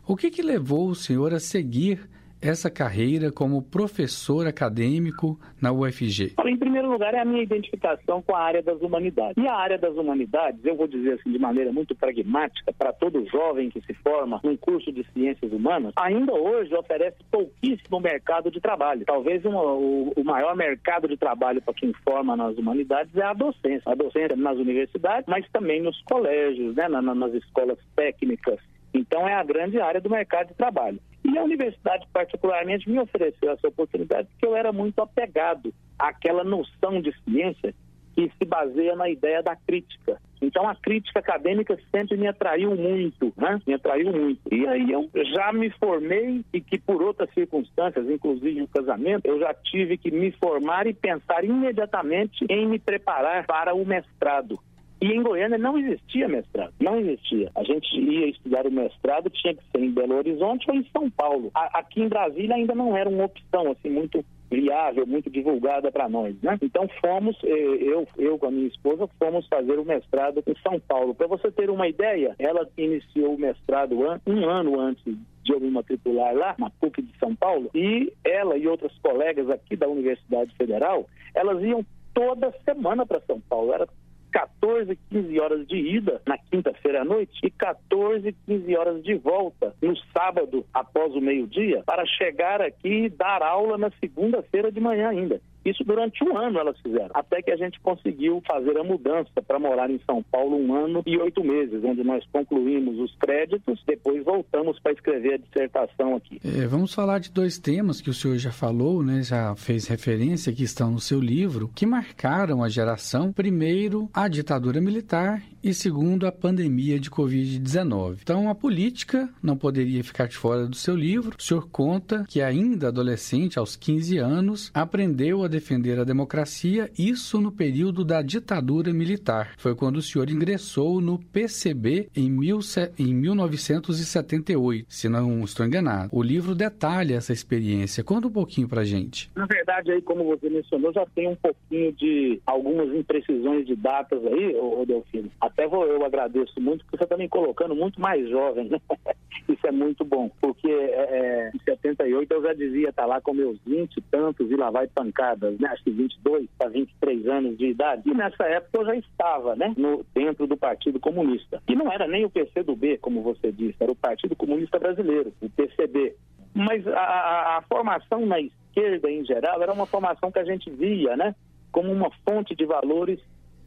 o 0.06 0.16
que, 0.16 0.30
que 0.30 0.42
levou 0.42 0.88
o 0.88 0.96
senhor 0.96 1.34
a 1.34 1.40
seguir 1.40 2.10
essa 2.42 2.70
carreira 2.70 3.32
como 3.32 3.62
professor 3.62 4.46
acadêmico 4.46 5.40
na 5.62 5.72
UFG? 5.72 6.34
Em 6.46 6.58
primeiro 6.58 6.92
lugar, 6.92 7.14
é 7.14 7.22
a 7.22 7.26
minha 7.26 7.42
identificação 7.42 8.22
com 8.22 8.36
a 8.36 8.40
área 8.40 8.62
das 8.62 8.82
humanidades. 8.82 9.42
E 9.42 9.48
a 9.48 9.56
área 9.56 9.78
das 9.78 9.96
humanidades, 9.96 10.60
eu 10.66 10.76
vou 10.76 10.86
dizer 10.86 11.14
assim 11.14 11.32
de 11.32 11.40
maneira 11.40 11.72
muito 11.72 11.96
pragmática, 11.96 12.74
para 12.74 12.92
todo 12.92 13.26
jovem 13.28 13.70
que 13.70 13.80
se 13.82 13.94
forma 13.94 14.42
num 14.44 14.58
curso 14.58 14.92
de 14.92 15.06
ciências 15.14 15.54
humanas, 15.54 15.94
ainda 15.96 16.34
hoje 16.34 16.76
oferece 16.76 17.18
pouquíssimo 17.32 18.02
mercado 18.02 18.52
de 18.52 18.60
trabalho. 18.60 19.06
Talvez 19.06 19.46
uma, 19.46 19.64
o, 19.64 20.12
o, 20.16 20.24
maior 20.26 20.54
mercado 20.56 21.08
de 21.08 21.16
trabalho 21.16 21.62
para 21.62 21.74
quem 21.74 21.94
forma 22.04 22.36
nas 22.36 22.58
humanidades 22.58 23.16
é 23.16 23.24
a 23.24 23.34
docência. 23.34 23.84
A 23.86 23.96
docência 23.96 24.36
nas 24.36 24.58
universidades, 24.58 25.26
mas 25.28 25.46
também 25.54 25.82
nos 25.82 26.02
colégios, 26.02 26.76
né, 26.76 26.90
na, 26.90 27.02
nas 27.02 27.34
escolas 27.34 27.78
técnicas 27.96 28.60
então, 28.94 29.28
é 29.28 29.34
a 29.34 29.44
grande 29.44 29.80
área 29.80 30.00
do 30.00 30.10
mercado 30.10 30.50
de 30.50 30.54
trabalho. 30.54 31.00
E 31.24 31.38
a 31.38 31.44
universidade, 31.44 32.08
particularmente, 32.12 32.90
me 32.90 33.00
ofereceu 33.00 33.52
essa 33.52 33.68
oportunidade 33.68 34.28
porque 34.30 34.46
eu 34.46 34.56
era 34.56 34.72
muito 34.72 35.00
apegado 35.00 35.74
àquela 35.98 36.44
noção 36.44 37.02
de 37.02 37.14
ciência 37.24 37.74
que 38.14 38.32
se 38.38 38.46
baseia 38.46 38.96
na 38.96 39.10
ideia 39.10 39.42
da 39.42 39.56
crítica. 39.56 40.22
Então, 40.42 40.68
a 40.68 40.76
crítica 40.76 41.20
acadêmica 41.20 41.80
sempre 41.90 42.18
me 42.18 42.28
atraiu 42.28 42.76
muito, 42.76 43.34
né? 43.38 43.60
Me 43.66 43.74
atraiu 43.74 44.12
muito. 44.12 44.42
E 44.52 44.68
aí 44.68 44.92
eu 44.92 45.10
já 45.34 45.52
me 45.54 45.70
formei 45.72 46.44
e 46.54 46.62
que 46.62 46.78
por 46.78 47.02
outras 47.02 47.34
circunstâncias, 47.34 48.08
inclusive 48.10 48.62
o 48.62 48.68
casamento, 48.68 49.26
eu 49.26 49.40
já 49.40 49.54
tive 49.54 49.98
que 49.98 50.12
me 50.12 50.32
formar 50.34 50.86
e 50.86 50.94
pensar 50.94 51.44
imediatamente 51.44 52.46
em 52.50 52.68
me 52.68 52.78
preparar 52.78 53.48
para 53.48 53.74
o 53.74 53.86
mestrado. 53.86 54.60
E 55.04 55.08
em 55.12 55.22
Goiânia 55.22 55.58
não 55.58 55.78
existia 55.78 56.30
mestrado, 56.30 56.74
não 56.80 56.98
existia. 56.98 57.52
A 57.56 57.64
gente 57.66 57.94
ia 58.00 58.30
estudar 58.30 58.66
o 58.66 58.72
mestrado, 58.72 59.30
tinha 59.30 59.54
que 59.54 59.62
ser 59.70 59.84
em 59.84 59.92
Belo 59.92 60.16
Horizonte 60.16 60.72
ou 60.72 60.78
em 60.78 60.86
São 60.94 61.10
Paulo. 61.10 61.52
A, 61.54 61.80
aqui 61.80 62.02
em 62.02 62.08
Brasília 62.08 62.56
ainda 62.56 62.74
não 62.74 62.96
era 62.96 63.10
uma 63.10 63.26
opção 63.26 63.70
assim 63.70 63.90
muito 63.90 64.24
viável, 64.50 65.06
muito 65.06 65.30
divulgada 65.30 65.92
para 65.92 66.08
nós, 66.08 66.42
né? 66.42 66.58
Então 66.62 66.88
fomos, 67.02 67.36
eh, 67.44 67.78
eu, 67.82 68.08
eu 68.18 68.40
com 68.40 68.46
a 68.46 68.52
minha 68.52 68.68
esposa, 68.68 69.10
fomos 69.20 69.46
fazer 69.48 69.78
o 69.78 69.84
mestrado 69.84 70.42
em 70.48 70.56
São 70.62 70.80
Paulo. 70.80 71.14
Para 71.14 71.28
você 71.28 71.52
ter 71.52 71.70
uma 71.70 71.86
ideia, 71.86 72.34
ela 72.40 72.66
iniciou 72.78 73.36
o 73.36 73.40
mestrado 73.40 73.98
um 74.26 74.50
ano 74.50 74.80
antes 74.80 75.04
de 75.04 75.52
eu 75.52 75.60
me 75.60 75.70
matricular 75.70 76.34
lá, 76.34 76.56
na 76.58 76.70
PUC 76.70 77.02
de 77.02 77.20
São 77.20 77.36
Paulo, 77.36 77.70
e 77.76 78.14
ela 78.24 78.56
e 78.56 78.70
outras 78.70 78.98
colegas 79.00 79.50
aqui 79.50 79.76
da 79.76 79.90
Universidade 79.90 80.56
Federal, 80.56 81.06
elas 81.36 81.62
iam 81.62 81.86
toda 82.14 82.54
semana 82.64 83.06
para 83.06 83.20
São 83.22 83.42
Paulo. 83.42 83.74
Era 83.74 83.88
14, 84.34 84.98
15 85.12 85.40
horas 85.40 85.68
de 85.68 85.78
ida 85.78 86.20
na 86.26 86.38
quinta-feira 86.38 87.04
à 87.04 87.06
noite 87.06 87.40
e 87.44 87.52
14, 87.52 88.36
15 88.48 88.76
horas 88.76 89.04
de 89.04 89.14
volta 89.14 89.76
no 89.80 89.96
sábado 90.12 90.66
após 90.74 91.14
o 91.14 91.22
meio-dia 91.22 91.84
para 91.86 92.04
chegar 92.06 92.60
aqui 92.60 93.06
e 93.06 93.10
dar 93.10 93.44
aula 93.44 93.78
na 93.78 93.92
segunda-feira 94.00 94.72
de 94.72 94.80
manhã 94.80 95.10
ainda. 95.10 95.40
Isso 95.66 95.84
durante 95.84 96.24
um 96.24 96.38
ano 96.38 96.60
elas 96.60 96.78
fizeram, 96.80 97.12
até 97.14 97.42
que 97.42 97.52
a 97.52 97.56
gente 97.56 97.80
conseguiu 97.80 98.42
fazer 98.48 98.78
a 98.78 98.84
mudança 98.84 99.42
para 99.46 99.60
morar 99.60 99.90
em 99.90 100.00
São 100.06 100.22
Paulo 100.24 100.58
um 100.58 100.74
ano 100.74 101.02
e 101.06 101.18
oito 101.18 101.44
meses, 101.44 101.84
onde 101.84 102.04
nós 102.04 102.26
concluímos 102.32 103.00
os 103.00 103.16
créditos, 103.16 103.82
depois 103.86 104.24
voltamos 104.24 104.80
para 104.80 104.92
escrever 104.92 105.36
a 105.36 105.38
dissertação 105.38 106.16
aqui. 106.16 106.40
É, 106.44 106.66
vamos 106.68 106.94
falar 106.94 107.20
de 107.20 107.32
dois 107.32 107.58
temas 107.58 108.02
que 108.02 108.10
o 108.10 108.14
senhor 108.14 108.38
já 108.38 108.52
falou, 108.52 109.04
né, 109.04 109.22
já 109.24 109.56
fez 109.56 109.88
referência, 109.88 110.54
que 110.54 110.64
estão 110.64 110.92
no 110.92 111.00
seu 111.00 111.20
livro, 111.20 111.70
que 111.74 111.86
marcaram 111.86 112.64
a 112.64 112.70
geração. 112.70 113.32
Primeiro, 113.32 114.10
a 114.14 114.28
ditadura 114.28 114.82
militar 114.82 115.42
e 115.64 115.74
segundo, 115.74 116.28
a 116.28 116.32
pandemia 116.32 117.00
de 117.00 117.10
Covid-19. 117.10 118.18
Então, 118.22 118.50
a 118.50 118.56
política 118.56 119.30
não 119.42 119.56
poderia 119.56 120.04
ficar 120.04 120.28
de 120.28 120.36
fora 120.36 120.68
do 120.68 120.76
seu 120.76 120.94
livro. 120.94 121.38
O 121.40 121.42
senhor 121.42 121.70
conta 121.70 122.26
que 122.28 122.42
ainda 122.42 122.90
adolescente, 122.90 123.58
aos 123.58 123.78
15 123.78 124.18
anos, 124.18 124.72
aprendeu 124.74 125.42
a 125.42 125.48
defender 125.48 125.98
a 125.98 126.04
democracia, 126.04 126.92
isso 127.00 127.40
no 127.40 127.52
período 127.52 128.04
da 128.04 128.22
ditadura 128.22 128.92
militar. 128.92 129.54
Foi 129.58 129.74
quando 129.74 129.98
o 129.98 130.02
senhor 130.02 130.30
ingressou 130.30 131.00
no 131.00 131.18
PCB 131.18 132.10
em, 132.14 132.30
mil, 132.30 132.60
em 133.00 133.14
1978, 133.14 134.86
se 134.90 135.08
não 135.08 135.46
estou 135.46 135.66
enganado. 135.66 136.10
O 136.12 136.22
livro 136.22 136.54
detalha 136.54 137.16
essa 137.16 137.32
experiência. 137.32 138.04
Conta 138.04 138.28
um 138.28 138.32
pouquinho 138.32 138.68
pra 138.68 138.84
gente. 138.84 139.32
Na 139.34 139.46
verdade, 139.46 139.92
aí, 139.92 140.02
como 140.02 140.26
você 140.26 140.50
mencionou, 140.50 140.92
já 140.92 141.06
tem 141.16 141.30
um 141.30 141.36
pouquinho 141.36 141.94
de 141.94 142.42
algumas 142.46 142.94
imprecisões 142.94 143.66
de 143.66 143.76
datas 143.78 144.20
aí, 144.26 144.56
ô 144.56 144.86
Delfino. 144.86 145.32
Até 145.54 145.68
vou, 145.68 145.86
eu 145.86 146.04
agradeço 146.04 146.60
muito, 146.60 146.84
porque 146.84 146.98
você 146.98 147.04
está 147.04 147.16
me 147.16 147.30
colocando 147.30 147.76
muito 147.76 148.02
mais 148.02 148.28
jovem, 148.28 148.70
né? 148.70 148.80
Isso 149.48 149.68
é 149.68 149.72
muito 149.72 150.04
bom, 150.04 150.30
porque 150.42 150.70
é, 150.70 151.52
é 151.52 151.52
em 151.54 151.60
78 151.60 152.34
eu 152.34 152.42
já 152.42 152.54
dizia 152.54 152.90
estar 152.90 153.04
tá 153.04 153.08
lá 153.08 153.22
com 153.22 153.34
meus 153.34 153.60
20 153.66 153.98
e 153.98 154.02
tantos 154.02 154.50
e 154.50 154.56
lá 154.56 154.72
vai 154.72 154.88
pancada 154.88 155.52
né? 155.52 155.70
acho 155.70 155.84
que 155.84 155.92
22 155.92 156.48
para 156.58 156.70
23 156.70 157.28
anos 157.28 157.58
de 157.58 157.68
idade. 157.68 158.10
E 158.10 158.14
nessa 158.14 158.44
época 158.46 158.80
eu 158.80 158.86
já 158.86 158.96
estava 158.96 159.56
né? 159.56 159.74
no, 159.78 160.04
dentro 160.14 160.48
do 160.48 160.58
Partido 160.58 161.00
Comunista. 161.00 161.62
E 161.68 161.76
não 161.76 161.92
era 161.92 162.08
nem 162.08 162.26
o 162.26 162.30
PCdoB, 162.30 162.98
como 162.98 163.22
você 163.22 163.52
disse, 163.52 163.76
era 163.80 163.92
o 163.92 163.96
Partido 163.96 164.36
Comunista 164.36 164.80
Brasileiro, 164.80 165.34
o 165.42 165.50
PCB. 165.50 166.16
Mas 166.56 166.88
a, 166.88 167.00
a, 167.00 167.58
a 167.58 167.62
formação 167.64 168.26
na 168.26 168.40
esquerda 168.40 169.12
em 169.12 169.24
geral 169.26 169.62
era 169.62 169.74
uma 169.74 169.86
formação 169.86 170.32
que 170.32 170.40
a 170.40 170.46
gente 170.46 170.70
via 170.72 171.16
né? 171.16 171.36
como 171.72 171.92
uma 171.92 172.10
fonte 172.28 172.56
de 172.56 172.66
valores 172.66 173.20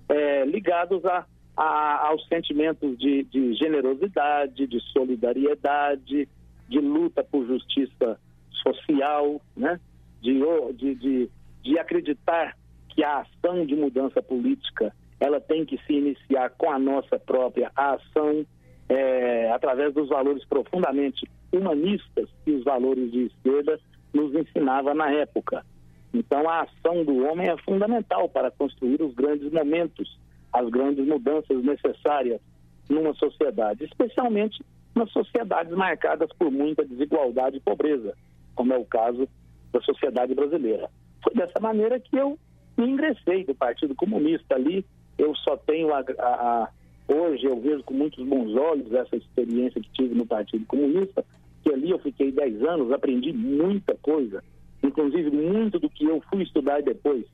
é, 0.08 0.44
ligados 0.44 1.04
a, 1.04 1.26
a, 1.56 2.08
aos 2.08 2.26
sentimentos 2.28 2.98
de, 2.98 3.24
de 3.24 3.54
generosidade, 3.54 4.66
de 4.66 4.80
solidariedade, 4.92 6.28
de 6.68 6.78
luta 6.78 7.24
por 7.24 7.46
justiça 7.46 8.18
social, 8.62 9.40
né? 9.56 9.80
de, 10.20 10.40
de, 10.74 10.94
de, 10.94 11.30
de 11.62 11.78
acreditar 11.78 12.56
que 12.88 13.04
a 13.04 13.20
ação 13.20 13.64
de 13.64 13.76
mudança 13.76 14.22
política 14.22 14.92
ela 15.18 15.40
tem 15.40 15.64
que 15.64 15.78
se 15.86 15.94
iniciar 15.94 16.50
com 16.50 16.70
a 16.70 16.78
nossa 16.78 17.18
própria 17.18 17.70
ação, 17.74 18.44
é, 18.88 19.50
através 19.50 19.94
dos 19.94 20.08
valores 20.08 20.44
profundamente 20.44 21.28
humanistas 21.52 22.28
que 22.44 22.52
os 22.52 22.64
valores 22.64 23.10
de 23.10 23.26
esquerda 23.26 23.80
nos 24.12 24.34
ensinava 24.34 24.94
na 24.94 25.10
época. 25.10 25.64
Então, 26.12 26.48
a 26.48 26.62
ação 26.62 27.04
do 27.04 27.24
homem 27.24 27.48
é 27.48 27.56
fundamental 27.58 28.28
para 28.28 28.50
construir 28.50 29.02
os 29.02 29.14
grandes 29.14 29.50
momentos, 29.52 30.18
as 30.52 30.68
grandes 30.68 31.06
mudanças 31.06 31.62
necessárias 31.62 32.40
numa 32.88 33.14
sociedade, 33.14 33.84
especialmente 33.84 34.64
nas 34.94 35.10
sociedades 35.12 35.72
marcadas 35.74 36.30
por 36.38 36.50
muita 36.50 36.84
desigualdade 36.84 37.58
e 37.58 37.60
pobreza, 37.60 38.14
como 38.54 38.72
é 38.72 38.78
o 38.78 38.84
caso 38.84 39.28
da 39.72 39.80
sociedade 39.82 40.34
brasileira. 40.34 40.88
Foi 41.22 41.34
dessa 41.34 41.60
maneira 41.60 42.00
que 42.00 42.16
eu 42.16 42.38
ingressei 42.78 43.44
do 43.44 43.54
Partido 43.54 43.94
Comunista 43.94 44.54
ali. 44.54 44.84
Eu 45.18 45.34
só 45.36 45.56
tenho 45.56 45.92
a, 45.92 46.04
a, 46.18 46.24
a, 46.24 46.68
hoje 47.08 47.44
eu 47.44 47.60
vejo 47.60 47.82
com 47.82 47.94
muitos 47.94 48.24
bons 48.26 48.54
olhos 48.54 48.92
essa 48.92 49.16
experiência 49.16 49.80
que 49.80 49.90
tive 49.90 50.14
no 50.14 50.26
Partido 50.26 50.64
Comunista, 50.66 51.24
que 51.62 51.72
ali 51.72 51.90
eu 51.90 51.98
fiquei 51.98 52.30
10 52.30 52.62
anos, 52.62 52.92
aprendi 52.92 53.32
muita 53.32 53.94
coisa, 53.96 54.42
inclusive 54.82 55.30
muito 55.30 55.78
do 55.78 55.90
que 55.90 56.04
eu 56.04 56.22
fui 56.30 56.42
estudar 56.42 56.82
depois 56.82 57.24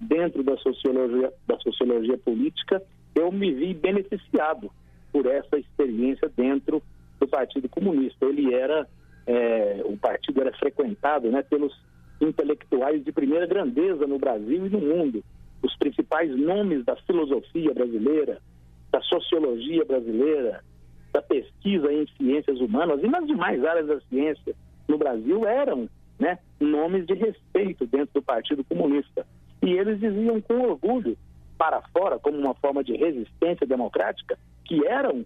dentro 0.00 0.42
da 0.42 0.56
sociologia, 0.58 1.32
da 1.46 1.58
sociologia 1.58 2.18
política, 2.18 2.82
eu 3.14 3.32
me 3.32 3.52
vi 3.52 3.74
beneficiado 3.74 4.70
por 5.12 5.26
essa 5.26 5.58
experiência 5.58 6.30
dentro 6.36 6.82
do 7.18 7.26
Partido 7.26 7.68
Comunista. 7.68 8.26
Ele 8.26 8.54
era, 8.54 8.86
é, 9.26 9.82
o 9.84 9.96
partido 9.96 10.40
era 10.40 10.52
frequentado 10.56 11.30
né, 11.30 11.42
pelos 11.42 11.74
intelectuais 12.20 13.04
de 13.04 13.12
primeira 13.12 13.46
grandeza 13.46 14.06
no 14.06 14.18
Brasil 14.18 14.66
e 14.66 14.70
no 14.70 14.80
mundo, 14.80 15.24
os 15.62 15.76
principais 15.76 16.34
nomes 16.36 16.84
da 16.84 16.96
filosofia 16.96 17.72
brasileira, 17.72 18.40
da 18.90 19.00
sociologia 19.02 19.84
brasileira, 19.84 20.62
da 21.12 21.22
pesquisa 21.22 21.92
em 21.92 22.06
ciências 22.16 22.60
humanas 22.60 23.02
e 23.02 23.08
nas 23.08 23.26
demais 23.26 23.64
áreas 23.64 23.86
da 23.86 24.00
ciência 24.02 24.54
no 24.86 24.98
Brasil 24.98 25.46
eram 25.46 25.88
né, 26.18 26.38
nomes 26.60 27.06
de 27.06 27.14
respeito 27.14 27.86
dentro 27.86 28.14
do 28.14 28.22
Partido 28.22 28.64
Comunista. 28.64 29.26
E 29.62 29.72
eles 29.72 30.00
diziam 30.00 30.40
com 30.40 30.60
orgulho 30.60 31.16
para 31.58 31.80
fora, 31.92 32.18
como 32.18 32.38
uma 32.38 32.54
forma 32.54 32.84
de 32.84 32.94
resistência 32.96 33.66
democrática, 33.66 34.38
que 34.64 34.86
eram 34.86 35.24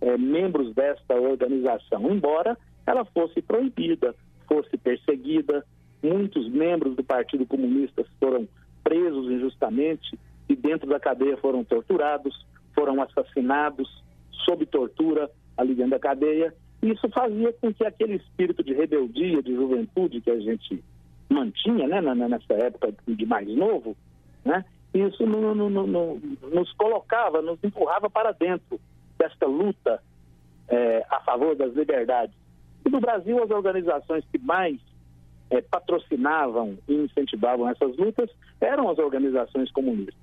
é, 0.00 0.16
membros 0.16 0.74
desta 0.74 1.14
organização, 1.14 2.10
embora 2.10 2.56
ela 2.86 3.04
fosse 3.04 3.42
proibida, 3.42 4.14
fosse 4.46 4.76
perseguida, 4.78 5.64
Muitos 6.02 6.48
membros 6.48 6.94
do 6.94 7.02
Partido 7.02 7.44
Comunista 7.44 8.04
foram 8.20 8.48
presos 8.84 9.30
injustamente 9.30 10.18
e 10.48 10.54
dentro 10.54 10.88
da 10.88 11.00
cadeia 11.00 11.36
foram 11.38 11.64
torturados, 11.64 12.46
foram 12.74 13.02
assassinados 13.02 13.88
sob 14.44 14.64
tortura 14.66 15.28
ali 15.56 15.74
dentro 15.74 15.92
da 15.92 15.98
cadeia. 15.98 16.54
Isso 16.80 17.08
fazia 17.10 17.52
com 17.54 17.74
que 17.74 17.84
aquele 17.84 18.14
espírito 18.14 18.62
de 18.62 18.72
rebeldia, 18.72 19.42
de 19.42 19.54
juventude 19.54 20.20
que 20.20 20.30
a 20.30 20.38
gente 20.38 20.82
mantinha 21.28 21.86
né, 21.86 22.00
nessa 22.00 22.54
época 22.54 22.94
de 23.06 23.26
mais 23.26 23.48
novo, 23.48 23.96
né, 24.44 24.64
isso 24.94 25.26
no, 25.26 25.54
no, 25.54 25.68
no, 25.68 26.20
nos 26.50 26.72
colocava, 26.72 27.42
nos 27.42 27.62
empurrava 27.62 28.08
para 28.08 28.32
dentro 28.32 28.80
desta 29.18 29.46
luta 29.46 30.02
é, 30.68 31.04
a 31.10 31.20
favor 31.20 31.54
das 31.54 31.74
liberdades. 31.74 32.34
E 32.84 32.90
no 32.90 33.00
Brasil, 33.00 33.42
as 33.42 33.50
organizações 33.50 34.24
que 34.30 34.38
mais 34.38 34.78
é, 35.50 35.60
patrocinavam 35.60 36.78
e 36.88 36.94
incentivavam 36.94 37.68
essas 37.68 37.96
lutas 37.96 38.30
eram 38.60 38.88
as 38.88 38.98
organizações 38.98 39.70
comunistas. 39.72 40.14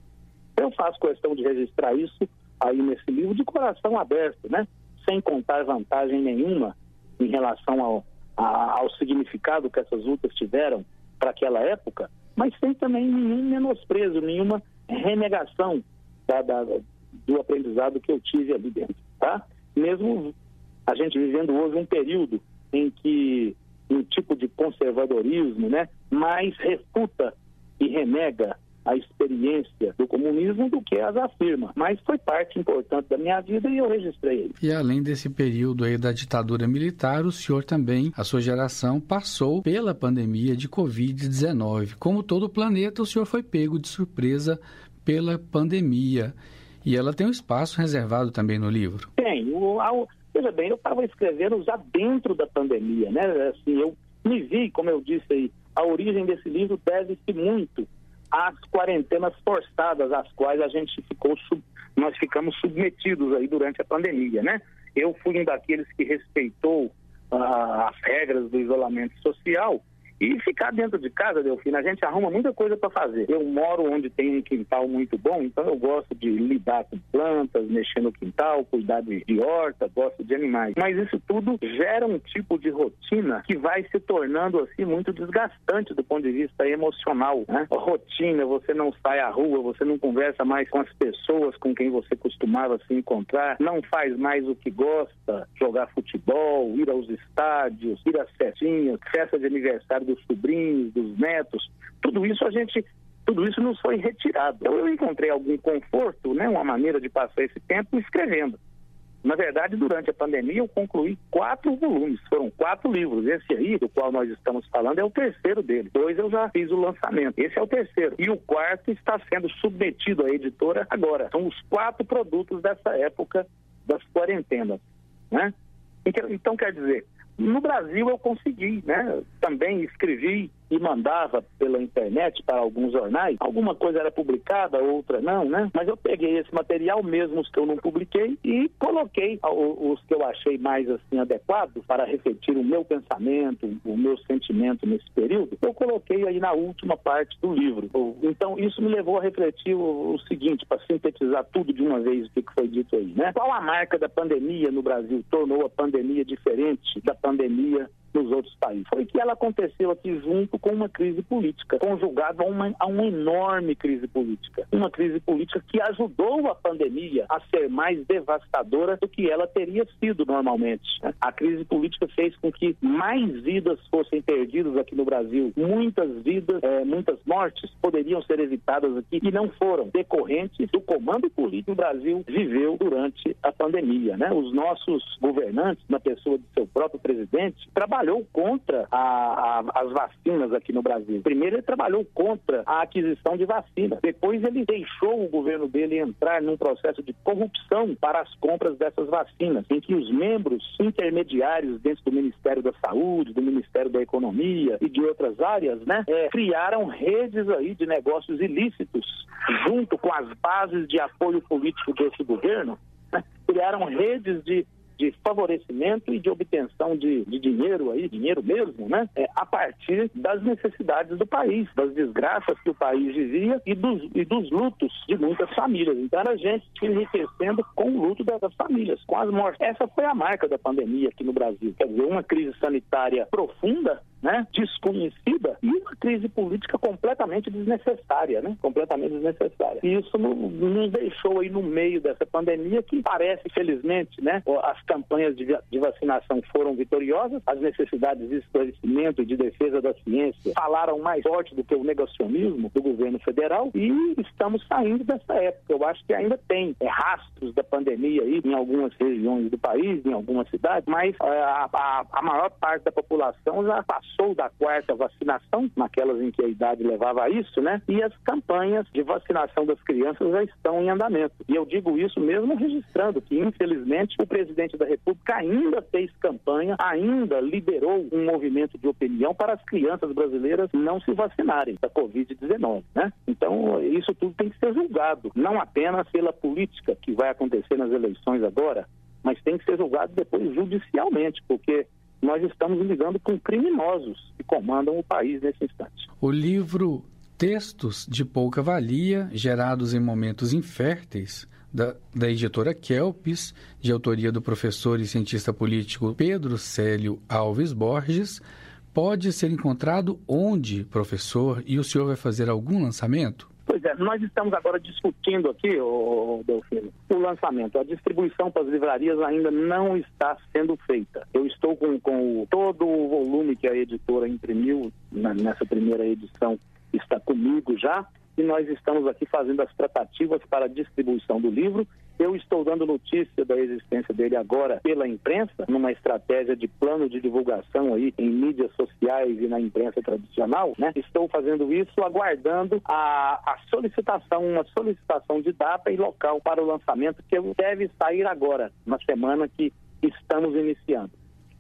Eu 0.57 0.71
faço 0.71 0.99
questão 0.99 1.35
de 1.35 1.43
registrar 1.43 1.93
isso 1.93 2.27
aí 2.59 2.81
nesse 2.81 3.09
livro 3.11 3.35
de 3.35 3.43
coração 3.43 3.99
aberto, 3.99 4.49
né? 4.49 4.67
sem 5.07 5.21
contar 5.21 5.63
vantagem 5.63 6.21
nenhuma 6.21 6.75
em 7.19 7.27
relação 7.27 7.81
ao, 7.83 8.05
a, 8.35 8.79
ao 8.79 8.89
significado 8.91 9.69
que 9.69 9.79
essas 9.79 10.03
lutas 10.03 10.33
tiveram 10.33 10.83
para 11.19 11.31
aquela 11.31 11.59
época, 11.59 12.09
mas 12.35 12.53
sem 12.59 12.73
também 12.73 13.05
nenhum 13.05 13.43
menosprezo, 13.43 14.21
nenhuma 14.21 14.61
renegação 14.87 15.83
da, 16.27 16.41
da, 16.41 16.63
do 16.63 17.39
aprendizado 17.39 17.99
que 17.99 18.11
eu 18.11 18.19
tive 18.19 18.53
ali 18.53 18.69
dentro. 18.69 18.95
Tá? 19.19 19.45
Mesmo 19.75 20.33
a 20.85 20.95
gente 20.95 21.17
vivendo 21.17 21.53
hoje 21.53 21.77
um 21.77 21.85
período 21.85 22.39
em 22.71 22.89
que 22.89 23.55
um 23.89 24.03
tipo 24.03 24.35
de 24.35 24.47
conservadorismo, 24.47 25.69
né, 25.69 25.87
mais 26.09 26.55
refuta 26.57 27.33
e 27.79 27.87
renega 27.87 28.57
a 28.85 28.95
experiência 28.95 29.93
do 29.97 30.07
comunismo 30.07 30.69
do 30.69 30.81
que 30.81 30.97
as 30.97 31.15
afirma. 31.17 31.73
Mas 31.75 31.99
foi 32.01 32.17
parte 32.17 32.59
importante 32.59 33.09
da 33.09 33.17
minha 33.17 33.41
vida 33.41 33.69
e 33.69 33.77
eu 33.77 33.89
registrei 33.89 34.41
ele. 34.41 34.53
E 34.61 34.71
além 34.71 35.01
desse 35.01 35.29
período 35.29 35.83
aí 35.83 35.97
da 35.97 36.11
ditadura 36.11 36.67
militar, 36.67 37.25
o 37.25 37.31
senhor 37.31 37.63
também, 37.63 38.11
a 38.15 38.23
sua 38.23 38.41
geração, 38.41 38.99
passou 38.99 39.61
pela 39.61 39.93
pandemia 39.93 40.55
de 40.55 40.69
Covid-19. 40.69 41.95
Como 41.99 42.23
todo 42.23 42.43
o 42.43 42.49
planeta, 42.49 43.01
o 43.01 43.05
senhor 43.05 43.25
foi 43.25 43.41
pego 43.41 43.79
de 43.79 43.87
surpresa 43.87 44.59
pela 45.03 45.39
pandemia. 45.39 46.33
E 46.85 46.95
ela 46.95 47.13
tem 47.13 47.25
um 47.25 47.31
espaço 47.31 47.81
reservado 47.81 48.31
também 48.31 48.59
no 48.59 48.69
livro. 48.69 49.09
Tem. 49.15 49.51
O, 49.51 49.79
ao, 49.79 50.07
Veja 50.35 50.51
bem, 50.51 50.67
eu 50.67 50.75
estava 50.75 51.05
escrevendo 51.05 51.63
já 51.63 51.77
dentro 51.93 52.35
da 52.35 52.45
pandemia, 52.45 53.09
né? 53.09 53.21
Assim, 53.47 53.79
eu, 53.79 53.95
me 54.25 54.41
vi, 54.41 54.69
como 54.69 54.89
eu 54.89 54.99
disse 54.99 55.25
aí, 55.31 55.51
a 55.73 55.85
origem 55.85 56.25
desse 56.25 56.49
livro 56.49 56.77
deve-se 56.85 57.33
muito 57.33 57.87
às 58.35 58.59
quarentenas 58.69 59.33
forçadas 59.45 60.11
às 60.11 60.29
quais 60.33 60.59
a 60.59 60.67
gente 60.67 61.01
ficou 61.03 61.37
nós 61.95 62.17
ficamos 62.17 62.53
submetidos 62.59 63.33
aí 63.33 63.47
durante 63.47 63.81
a 63.81 63.85
pandemia, 63.85 64.43
né? 64.43 64.61
Eu 64.93 65.15
fui 65.23 65.39
um 65.39 65.45
daqueles 65.45 65.87
que 65.93 66.03
respeitou 66.03 66.91
ah, 67.31 67.89
as 67.89 68.01
regras 68.03 68.49
do 68.49 68.59
isolamento 68.59 69.17
social 69.21 69.81
e 70.19 70.39
ficar 70.39 70.71
dentro 70.71 70.97
de 70.97 71.09
casa, 71.09 71.43
Delfina, 71.43 71.79
a 71.79 71.83
gente 71.83 72.03
arruma 72.05 72.29
muita 72.29 72.53
coisa 72.53 72.77
para 72.77 72.89
fazer. 72.89 73.29
Eu 73.29 73.43
moro 73.43 73.91
onde 73.91 74.09
tem 74.09 74.37
um 74.37 74.41
quintal 74.41 74.87
muito 74.87 75.17
bom, 75.17 75.41
então 75.41 75.65
eu 75.65 75.75
gosto 75.75 76.15
de 76.15 76.29
lidar 76.29 76.85
com 76.85 76.97
plantas, 77.11 77.67
mexer 77.67 78.01
no 78.01 78.11
quintal, 78.11 78.63
cuidar 78.65 79.01
de, 79.01 79.23
de 79.25 79.39
horta, 79.39 79.89
gosto 79.93 80.23
de 80.23 80.33
animais. 80.33 80.73
Mas 80.77 80.97
isso 80.97 81.21
tudo 81.27 81.57
gera 81.61 82.05
um 82.05 82.19
tipo 82.19 82.57
de 82.57 82.69
rotina 82.69 83.43
que 83.45 83.57
vai 83.57 83.83
se 83.83 83.99
tornando 83.99 84.59
assim 84.59 84.85
muito 84.85 85.11
desgastante 85.11 85.93
do 85.93 86.03
ponto 86.03 86.23
de 86.23 86.31
vista 86.31 86.67
emocional. 86.67 87.43
Né? 87.47 87.67
Rotina, 87.71 88.45
você 88.45 88.73
não 88.73 88.93
sai 89.03 89.19
à 89.19 89.29
rua, 89.29 89.61
você 89.61 89.83
não 89.83 89.97
conversa 89.97 90.45
mais 90.45 90.69
com 90.69 90.79
as 90.79 90.91
pessoas 90.93 91.55
com 91.57 91.73
quem 91.75 91.89
você 91.89 92.15
costumava 92.15 92.79
se 92.87 92.93
encontrar, 92.93 93.57
não 93.59 93.81
faz 93.83 94.15
mais 94.17 94.47
o 94.47 94.55
que 94.55 94.69
gosta, 94.69 95.47
jogar 95.59 95.87
futebol, 95.87 96.73
ir 96.75 96.89
aos 96.89 97.09
estádios, 97.09 98.01
ir 98.05 98.19
às 98.19 98.29
festinhas, 98.31 98.99
festa 99.11 99.37
de 99.37 99.45
aniversário 99.45 100.04
dos 100.05 100.23
sobrinhos, 100.25 100.93
dos 100.93 101.17
netos, 101.17 101.69
tudo 102.01 102.25
isso 102.25 102.45
a 102.45 102.51
gente 102.51 102.85
tudo 103.25 103.47
isso 103.47 103.59
nos 103.59 103.79
foi 103.81 103.97
retirado. 103.97 104.57
Então, 104.61 104.77
eu 104.77 104.87
encontrei 104.87 105.31
algum 105.31 105.57
conforto, 105.57 106.33
né, 106.35 106.47
uma 106.47 106.63
maneira 106.63 107.01
de 107.01 107.09
passar 107.09 107.41
esse 107.41 107.59
tempo 107.59 107.97
escrevendo. 107.97 108.59
Na 109.23 109.35
verdade, 109.35 109.75
durante 109.75 110.11
a 110.11 110.13
pandemia, 110.13 110.59
eu 110.59 110.67
concluí 110.67 111.17
quatro 111.31 111.75
volumes, 111.75 112.19
foram 112.29 112.51
quatro 112.51 112.91
livros. 112.91 113.25
Esse 113.25 113.55
aí, 113.55 113.75
do 113.79 113.89
qual 113.89 114.11
nós 114.11 114.29
estamos 114.29 114.67
falando, 114.67 114.99
é 114.99 115.03
o 115.03 115.09
terceiro 115.09 115.63
dele. 115.63 115.89
Dois 115.91 116.15
eu 116.19 116.29
já 116.29 116.47
fiz 116.49 116.69
o 116.69 116.79
lançamento. 116.79 117.39
Esse 117.39 117.57
é 117.57 117.61
o 117.61 117.65
terceiro. 117.65 118.13
E 118.19 118.29
o 118.29 118.37
quarto 118.37 118.91
está 118.91 119.19
sendo 119.27 119.49
submetido 119.53 120.23
à 120.23 120.29
editora 120.29 120.85
agora. 120.91 121.27
São 121.31 121.47
os 121.47 121.59
quatro 121.63 122.05
produtos 122.05 122.61
dessa 122.61 122.95
época 122.95 123.47
das 123.87 124.03
quarentenas. 124.13 124.79
Né? 125.31 125.51
Então, 126.05 126.29
então 126.29 126.55
quer 126.55 126.71
dizer, 126.71 127.03
no 127.37 127.61
Brasil 127.61 128.09
eu 128.09 128.17
consegui, 128.17 128.83
né? 128.85 129.21
Também 129.41 129.81
escrevi 129.83 130.49
e 130.69 130.79
mandava 130.79 131.43
pela 131.59 131.81
internet 131.81 132.41
para 132.43 132.57
alguns 132.57 132.91
jornais. 132.91 133.37
Alguma 133.39 133.75
coisa 133.75 133.99
era 133.99 134.11
publicada, 134.11 134.79
outra 134.79 135.21
não, 135.21 135.45
né? 135.45 135.69
Mas 135.73 135.87
eu 135.87 135.95
peguei 135.95 136.37
esse 136.37 136.53
material, 136.53 137.03
mesmo 137.03 137.39
os 137.39 137.49
que 137.49 137.59
eu 137.59 137.65
não 137.65 137.77
publiquei, 137.77 138.37
e 138.43 138.69
coloquei 138.79 139.39
os 139.43 140.01
que 140.05 140.13
eu 140.13 140.25
achei 140.25 140.57
mais 140.57 140.89
assim 140.89 141.19
adequados 141.19 141.83
para 141.85 142.05
refletir 142.05 142.57
o 142.57 142.63
meu 142.63 142.83
pensamento, 142.83 143.77
o 143.85 143.97
meu 143.97 144.17
sentimento 144.19 144.87
nesse 144.87 145.09
período. 145.11 145.57
Eu 145.61 145.73
coloquei 145.73 146.27
aí 146.27 146.39
na 146.39 146.53
última 146.53 146.97
parte 146.97 147.39
do 147.41 147.53
livro. 147.53 147.89
Então 148.23 148.57
isso 148.57 148.81
me 148.81 148.89
levou 148.89 149.19
a 149.19 149.21
refletir 149.21 149.75
o, 149.75 150.17
seguinte, 150.27 150.65
para 150.65 150.79
sintetizar 150.85 151.45
tudo 151.53 151.73
de 151.73 151.81
uma 151.81 151.99
vez 151.99 152.27
o 152.27 152.31
que 152.31 152.43
foi 152.53 152.67
dito 152.67 152.95
aí, 152.95 153.13
né? 153.15 153.31
Qual 153.33 153.51
a 153.51 153.61
marca 153.61 153.97
da 153.97 154.09
pandemia 154.09 154.71
no 154.71 154.81
Brasil 154.81 155.23
tornou 155.29 155.65
a 155.65 155.69
pandemia 155.69 156.25
diferente 156.25 156.99
da 157.03 157.13
pandemia 157.25 157.89
nos 158.15 158.31
outros 158.31 158.55
países. 158.55 158.87
Foi 158.87 159.05
que 159.05 159.19
ela 159.19 159.33
aconteceu 159.33 159.91
aqui 159.91 160.19
junto 160.19 160.57
com 160.57 160.71
uma 160.71 160.87
crise 160.87 161.21
política, 161.21 161.77
conjugada 161.79 162.43
a 162.43 162.47
uma, 162.47 162.73
a 162.79 162.85
uma 162.85 163.05
enorme 163.05 163.75
crise 163.75 164.07
política. 164.07 164.67
Uma 164.71 164.89
crise 164.89 165.19
política 165.19 165.63
que 165.67 165.81
ajudou 165.81 166.47
a 166.47 166.55
pandemia 166.55 167.25
a 167.29 167.39
ser 167.49 167.67
mais 167.69 168.05
devastadora 168.05 168.97
do 168.97 169.07
que 169.07 169.29
ela 169.29 169.47
teria 169.47 169.85
sido 169.99 170.25
normalmente. 170.25 170.85
A 171.19 171.31
crise 171.31 171.65
política 171.65 172.07
fez 172.15 172.35
com 172.37 172.51
que 172.51 172.75
mais 172.81 173.41
vidas 173.41 173.79
fossem 173.89 174.21
perdidas 174.21 174.77
aqui 174.77 174.95
no 174.95 175.05
Brasil. 175.05 175.51
Muitas 175.57 176.23
vidas, 176.23 176.61
é, 176.63 176.83
muitas 176.85 177.19
mortes 177.25 177.69
poderiam 177.81 178.21
ser 178.23 178.39
evitadas 178.39 178.95
aqui 178.97 179.19
e 179.21 179.31
não 179.31 179.49
foram, 179.49 179.89
decorrentes 179.89 180.69
do 180.71 180.79
comando 180.79 181.29
político 181.29 181.65
que 181.65 181.71
o 181.71 181.75
Brasil 181.75 182.23
viveu 182.27 182.77
durante 182.77 183.35
a 183.41 183.51
pandemia. 183.51 184.15
Né? 184.15 184.31
Os 184.31 184.53
nossos 184.53 185.03
governantes, 185.19 185.83
na 185.89 185.99
pessoa 185.99 186.37
do 186.37 186.43
seu 186.53 186.67
próprio 186.67 186.99
presidente, 186.99 187.67
trabalharam 187.73 188.04
trabalhou 188.05 188.25
contra 188.31 188.87
a, 188.91 189.59
a, 189.59 189.81
as 189.81 189.91
vacinas 189.91 190.53
aqui 190.53 190.71
no 190.71 190.83
Brasil. 190.83 191.21
Primeiro, 191.21 191.55
ele 191.55 191.63
trabalhou 191.63 192.05
contra 192.13 192.61
a 192.65 192.83
aquisição 192.83 193.35
de 193.35 193.45
vacinas. 193.45 193.99
Depois, 194.01 194.43
ele 194.43 194.63
deixou 194.63 195.25
o 195.25 195.29
governo 195.29 195.67
dele 195.67 195.97
entrar 195.97 196.41
num 196.41 196.55
processo 196.55 197.01
de 197.01 197.13
corrupção 197.23 197.95
para 197.99 198.21
as 198.21 198.33
compras 198.35 198.77
dessas 198.77 199.09
vacinas, 199.09 199.65
em 199.69 199.81
que 199.81 199.95
os 199.95 200.09
membros 200.11 200.63
intermediários 200.79 201.81
dentro 201.81 202.03
do 202.05 202.11
Ministério 202.11 202.61
da 202.61 202.73
Saúde, 202.85 203.33
do 203.33 203.41
Ministério 203.41 203.89
da 203.89 204.01
Economia 204.01 204.77
e 204.79 204.87
de 204.87 205.01
outras 205.01 205.39
áreas, 205.39 205.81
né, 205.85 206.03
é, 206.07 206.29
criaram 206.29 206.85
redes 206.85 207.49
aí 207.49 207.73
de 207.73 207.85
negócios 207.85 208.39
ilícitos 208.39 209.05
junto 209.65 209.97
com 209.97 210.13
as 210.13 210.27
bases 210.39 210.87
de 210.87 210.99
apoio 210.99 211.41
político 211.41 211.93
desse 211.93 212.23
governo. 212.23 212.77
Né, 213.11 213.23
criaram 213.47 213.85
redes 213.85 214.43
de 214.43 214.65
de 214.97 215.13
favorecimento 215.23 216.13
e 216.13 216.19
de 216.19 216.29
obtenção 216.29 216.95
de, 216.95 217.25
de 217.25 217.39
dinheiro 217.39 217.91
aí, 217.91 218.07
dinheiro 218.07 218.43
mesmo, 218.43 218.87
né? 218.87 219.09
É, 219.15 219.25
a 219.35 219.45
partir 219.45 220.09
das 220.15 220.41
necessidades 220.43 221.17
do 221.17 221.25
país, 221.25 221.67
das 221.75 221.93
desgraças 221.93 222.59
que 222.61 222.69
o 222.69 222.75
país 222.75 223.13
vivia 223.13 223.61
e 223.65 223.75
dos, 223.75 224.09
e 224.13 224.25
dos 224.25 224.49
lutos 224.49 224.91
de 225.07 225.17
muitas 225.17 225.53
famílias. 225.53 225.97
Então 225.97 226.19
era 226.19 226.37
gente 226.37 226.65
se 226.79 226.85
enriquecendo 226.85 227.65
com 227.75 227.89
o 227.89 228.07
luto 228.07 228.23
dessas 228.23 228.53
famílias, 228.55 229.03
com 229.05 229.17
as 229.17 229.29
mortes. 229.29 229.61
Essa 229.61 229.87
foi 229.87 230.05
a 230.05 230.13
marca 230.13 230.47
da 230.47 230.57
pandemia 230.57 231.09
aqui 231.09 231.23
no 231.23 231.33
Brasil. 231.33 231.73
Quer 231.77 231.87
dizer, 231.87 232.03
uma 232.03 232.23
crise 232.23 232.57
sanitária 232.59 233.27
profunda 233.29 234.01
né, 234.25 234.47
desconhecida 234.51 235.55
e 235.61 235.69
uma 235.69 235.95
crise 235.99 236.27
política 236.27 236.79
completamente 236.79 237.51
desnecessária, 237.51 238.41
né, 238.41 238.57
completamente 238.59 239.11
desnecessária. 239.11 239.79
E 239.83 239.93
isso 239.93 240.17
nos 240.17 240.91
deixou 240.91 241.41
aí 241.41 241.49
no 241.49 241.61
meio 241.61 242.01
dessa 242.01 242.25
pandemia 242.25 242.81
que 242.81 243.03
parece, 243.03 243.47
felizmente, 243.53 244.19
né, 244.23 244.41
as 244.63 244.81
campanhas 244.85 245.37
de, 245.37 245.45
de 245.45 245.77
vacinação 245.77 246.41
foram 246.51 246.75
vitoriosas, 246.75 247.39
as 247.45 247.61
necessidades 247.61 248.27
de 248.27 248.37
esclarecimento 248.37 249.21
e 249.21 249.25
de 249.27 249.37
defesa 249.37 249.79
da 249.79 249.93
ciência 249.93 250.53
falaram 250.55 250.97
mais 250.97 251.21
forte 251.21 251.53
do 251.53 251.63
que 251.63 251.75
o 251.75 251.83
negacionismo 251.83 252.71
do 252.73 252.81
governo 252.81 253.19
federal 253.19 253.69
e 253.75 254.15
estamos 254.17 254.65
saindo 254.67 255.03
dessa 255.03 255.33
época. 255.35 255.65
Eu 255.71 255.85
acho 255.85 256.03
que 256.03 256.13
ainda 256.15 256.39
tem 256.47 256.75
é, 256.79 256.87
rastros 256.87 257.53
da 257.53 257.63
pandemia 257.63 258.23
aí 258.23 258.41
em 258.43 258.53
algumas 258.55 258.91
regiões 258.95 259.51
do 259.51 259.57
país, 259.57 260.03
em 260.03 260.13
algumas 260.13 260.49
cidades, 260.49 260.87
mas 260.87 261.15
é, 261.21 261.43
a, 261.43 261.69
a, 261.71 262.05
a 262.11 262.21
maior 262.23 262.49
parte 262.49 262.83
da 262.83 262.91
população 262.91 263.63
já 263.63 263.83
passou 263.83 264.14
passou 264.15 264.33
da 264.33 264.49
quarta 264.49 264.95
vacinação, 264.95 265.69
naquelas 265.75 266.21
em 266.21 266.31
que 266.31 266.43
a 266.43 266.47
idade 266.47 266.83
levava 266.83 267.23
a 267.23 267.29
isso, 267.29 267.61
né? 267.61 267.81
E 267.87 268.01
as 268.01 268.15
campanhas 268.19 268.87
de 268.93 269.03
vacinação 269.03 269.65
das 269.65 269.79
crianças 269.81 270.31
já 270.31 270.43
estão 270.43 270.81
em 270.81 270.89
andamento. 270.89 271.35
E 271.47 271.55
eu 271.55 271.65
digo 271.65 271.97
isso 271.97 272.19
mesmo 272.19 272.55
registrando 272.55 273.21
que, 273.21 273.39
infelizmente, 273.39 274.15
o 274.19 274.27
presidente 274.27 274.77
da 274.77 274.85
República 274.85 275.35
ainda 275.35 275.81
fez 275.81 276.11
campanha, 276.19 276.75
ainda 276.79 277.39
liderou 277.39 278.07
um 278.11 278.25
movimento 278.25 278.77
de 278.77 278.87
opinião 278.87 279.33
para 279.33 279.53
as 279.53 279.63
crianças 279.63 280.11
brasileiras 280.11 280.69
não 280.73 280.99
se 281.01 281.13
vacinarem 281.13 281.77
da 281.81 281.89
Covid-19, 281.89 282.83
né? 282.95 283.11
Então, 283.27 283.81
isso 283.83 284.13
tudo 284.15 284.33
tem 284.37 284.49
que 284.49 284.59
ser 284.59 284.73
julgado, 284.73 285.31
não 285.35 285.59
apenas 285.59 286.07
pela 286.09 286.33
política 286.33 286.95
que 287.01 287.11
vai 287.11 287.29
acontecer 287.29 287.77
nas 287.77 287.91
eleições 287.91 288.43
agora, 288.43 288.87
mas 289.23 289.41
tem 289.41 289.57
que 289.57 289.65
ser 289.65 289.77
julgado 289.77 290.13
depois 290.15 290.53
judicialmente, 290.53 291.41
porque 291.47 291.87
nós 292.25 292.43
estamos 292.43 292.85
lidando 292.85 293.19
com 293.19 293.39
criminosos 293.39 294.33
que 294.35 294.43
comandam 294.43 294.97
o 294.97 295.03
país 295.03 295.41
nesse 295.41 295.63
instante. 295.63 296.09
O 296.19 296.31
livro 296.31 297.05
Textos 297.37 298.05
de 298.09 298.25
Pouca 298.25 298.61
Valia, 298.61 299.29
Gerados 299.31 299.93
em 299.93 299.99
Momentos 299.99 300.53
Inférteis, 300.53 301.47
da, 301.73 301.95
da 302.15 302.29
editora 302.29 302.73
Kelpis, 302.73 303.53
de 303.81 303.91
autoria 303.91 304.31
do 304.31 304.41
professor 304.41 304.99
e 304.99 305.05
cientista 305.05 305.53
político 305.53 306.15
Pedro 306.15 306.57
Célio 306.57 307.21
Alves 307.27 307.73
Borges, 307.73 308.41
pode 308.93 309.33
ser 309.33 309.51
encontrado 309.51 310.19
onde, 310.25 310.85
professor, 310.85 311.61
e 311.65 311.77
o 311.77 311.83
senhor 311.83 312.07
vai 312.07 312.15
fazer 312.15 312.49
algum 312.49 312.81
lançamento? 312.81 313.49
Pois 313.75 313.83
é, 313.83 313.93
nós 313.95 314.21
estamos 314.21 314.53
agora 314.53 314.79
discutindo 314.79 315.49
aqui, 315.49 315.77
o 315.77 316.41
Delfino, 316.47 316.93
o 317.09 317.17
lançamento. 317.17 317.77
A 317.77 317.83
distribuição 317.83 318.49
para 318.49 318.61
as 318.61 318.69
livrarias 318.69 319.19
ainda 319.19 319.51
não 319.51 319.97
está 319.97 320.37
sendo 320.53 320.77
feita. 320.87 321.27
Eu 321.33 321.45
estou 321.45 321.75
com, 321.75 321.99
com 321.99 322.47
todo 322.49 322.87
o 322.87 323.09
volume 323.09 323.53
que 323.53 323.67
a 323.67 323.75
editora 323.75 324.29
imprimiu 324.29 324.93
na, 325.11 325.33
nessa 325.33 325.65
primeira 325.65 326.05
edição, 326.05 326.57
está 326.93 327.19
comigo 327.19 327.77
já 327.77 328.07
e 328.37 328.43
nós 328.43 328.65
estamos 328.69 329.05
aqui 329.07 329.25
fazendo 329.25 329.61
as 329.61 329.75
tratativas 329.75 330.41
para 330.49 330.65
a 330.65 330.69
distribuição 330.69 331.41
do 331.41 331.49
livro. 331.49 331.85
Eu 332.17 332.35
estou 332.35 332.63
dando 332.63 332.85
notícia 332.85 333.43
da 333.45 333.57
existência 333.57 334.13
dele 334.13 334.35
agora 334.35 334.79
pela 334.81 335.07
imprensa, 335.07 335.65
numa 335.67 335.91
estratégia 335.91 336.55
de 336.55 336.67
plano 336.67 337.09
de 337.09 337.19
divulgação 337.19 337.93
aí 337.93 338.13
em 338.17 338.29
mídias 338.29 338.71
sociais 338.75 339.37
e 339.39 339.47
na 339.47 339.59
imprensa 339.59 340.01
tradicional, 340.01 340.73
né? 340.77 340.91
Estou 340.95 341.27
fazendo 341.27 341.73
isso 341.73 342.01
aguardando 342.03 342.81
a, 342.85 343.39
a 343.45 343.57
solicitação, 343.69 344.45
uma 344.45 344.63
solicitação 344.65 345.41
de 345.41 345.51
data 345.51 345.91
e 345.91 345.97
local 345.97 346.39
para 346.41 346.63
o 346.63 346.65
lançamento 346.65 347.21
que 347.27 347.35
deve 347.57 347.89
sair 347.99 348.25
agora, 348.25 348.71
na 348.85 348.97
semana 348.99 349.47
que 349.47 349.73
estamos 350.01 350.55
iniciando. 350.55 351.11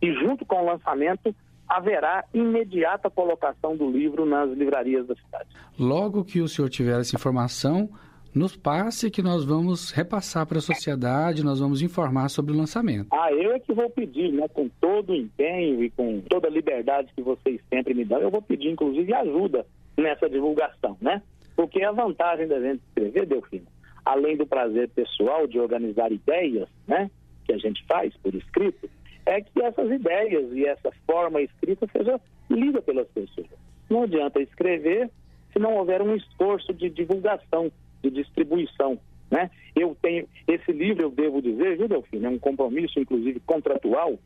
E 0.01 0.13
junto 0.13 0.45
com 0.45 0.61
o 0.61 0.65
lançamento, 0.65 1.35
haverá 1.67 2.23
imediata 2.33 3.09
colocação 3.09 3.75
do 3.75 3.89
livro 3.89 4.25
nas 4.25 4.49
livrarias 4.51 5.07
da 5.07 5.15
cidade. 5.15 5.49
Logo 5.77 6.23
que 6.23 6.41
o 6.41 6.47
senhor 6.47 6.69
tiver 6.69 6.99
essa 6.99 7.15
informação, 7.15 7.89
nos 8.35 8.53
passe 8.57 9.09
que 9.09 9.21
nós 9.21 9.45
vamos 9.45 9.91
repassar 9.91 10.45
para 10.45 10.57
a 10.57 10.61
sociedade, 10.61 11.41
nós 11.41 11.61
vamos 11.61 11.81
informar 11.81 12.27
sobre 12.27 12.51
o 12.51 12.57
lançamento. 12.57 13.07
Ah, 13.11 13.31
eu 13.31 13.53
é 13.53 13.59
que 13.59 13.73
vou 13.73 13.89
pedir, 13.89 14.33
né, 14.33 14.45
com 14.49 14.67
todo 14.81 15.13
o 15.13 15.15
empenho 15.15 15.81
e 15.81 15.89
com 15.89 16.19
toda 16.19 16.49
a 16.49 16.51
liberdade 16.51 17.13
que 17.15 17.21
vocês 17.21 17.61
sempre 17.73 17.93
me 17.93 18.03
dão, 18.03 18.19
eu 18.19 18.29
vou 18.29 18.41
pedir, 18.41 18.69
inclusive, 18.69 19.13
ajuda 19.13 19.65
nessa 19.97 20.29
divulgação, 20.29 20.97
né? 21.01 21.21
Porque 21.55 21.81
a 21.81 21.93
vantagem 21.93 22.47
da 22.47 22.59
gente 22.59 22.81
escrever, 22.89 23.25
Delfino, 23.25 23.67
além 24.03 24.35
do 24.35 24.45
prazer 24.45 24.89
pessoal 24.89 25.47
de 25.47 25.57
organizar 25.57 26.11
ideias, 26.11 26.67
né, 26.85 27.09
que 27.45 27.53
a 27.53 27.57
gente 27.57 27.85
faz 27.85 28.13
por 28.17 28.35
escrito, 28.35 28.89
é 29.25 29.39
que 29.39 29.63
essas 29.63 29.89
ideias 29.89 30.51
e 30.51 30.65
essa 30.65 30.91
forma 31.07 31.41
escrita 31.41 31.87
seja 31.95 32.19
lida 32.49 32.81
pelas 32.81 33.07
pessoas. 33.07 33.47
Não 33.89 34.03
adianta 34.03 34.41
escrever 34.41 35.09
se 35.53 35.59
não 35.59 35.75
houver 35.75 36.01
um 36.01 36.13
esforço 36.15 36.73
de 36.73 36.89
divulgação, 36.89 37.71
de 38.09 38.23
distribuição. 38.23 38.99
Né? 39.29 39.49
Eu 39.75 39.95
tenho 40.01 40.27
esse 40.47 40.71
livro, 40.71 41.03
eu 41.03 41.11
devo 41.11 41.41
dizer, 41.41 41.77
viu, 41.77 41.87
Delfino, 41.87 42.27
é 42.27 42.29
um 42.29 42.39
compromisso, 42.39 42.99
inclusive 42.99 43.39
contratual. 43.41 44.19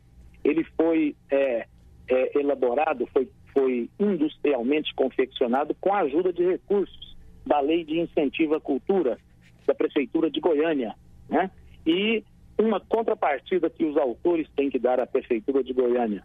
Ele 0.44 0.64
foi 0.76 1.16
é, 1.30 1.66
é, 2.08 2.38
elaborado, 2.38 3.06
foi, 3.12 3.28
foi 3.52 3.90
industrialmente 3.98 4.94
confeccionado 4.94 5.74
com 5.80 5.92
a 5.92 6.00
ajuda 6.00 6.32
de 6.32 6.44
recursos 6.44 7.16
da 7.46 7.60
Lei 7.60 7.84
de 7.84 7.98
Incentivo 7.98 8.54
à 8.54 8.60
Cultura 8.60 9.18
da 9.66 9.74
Prefeitura 9.74 10.30
de 10.30 10.40
Goiânia. 10.40 10.94
Né? 11.28 11.50
E 11.86 12.24
uma 12.58 12.80
contrapartida 12.80 13.70
que 13.70 13.84
os 13.84 13.96
autores 13.96 14.48
têm 14.54 14.68
que 14.68 14.78
dar 14.78 15.00
à 15.00 15.06
Prefeitura 15.06 15.62
de 15.62 15.72
Goiânia 15.72 16.24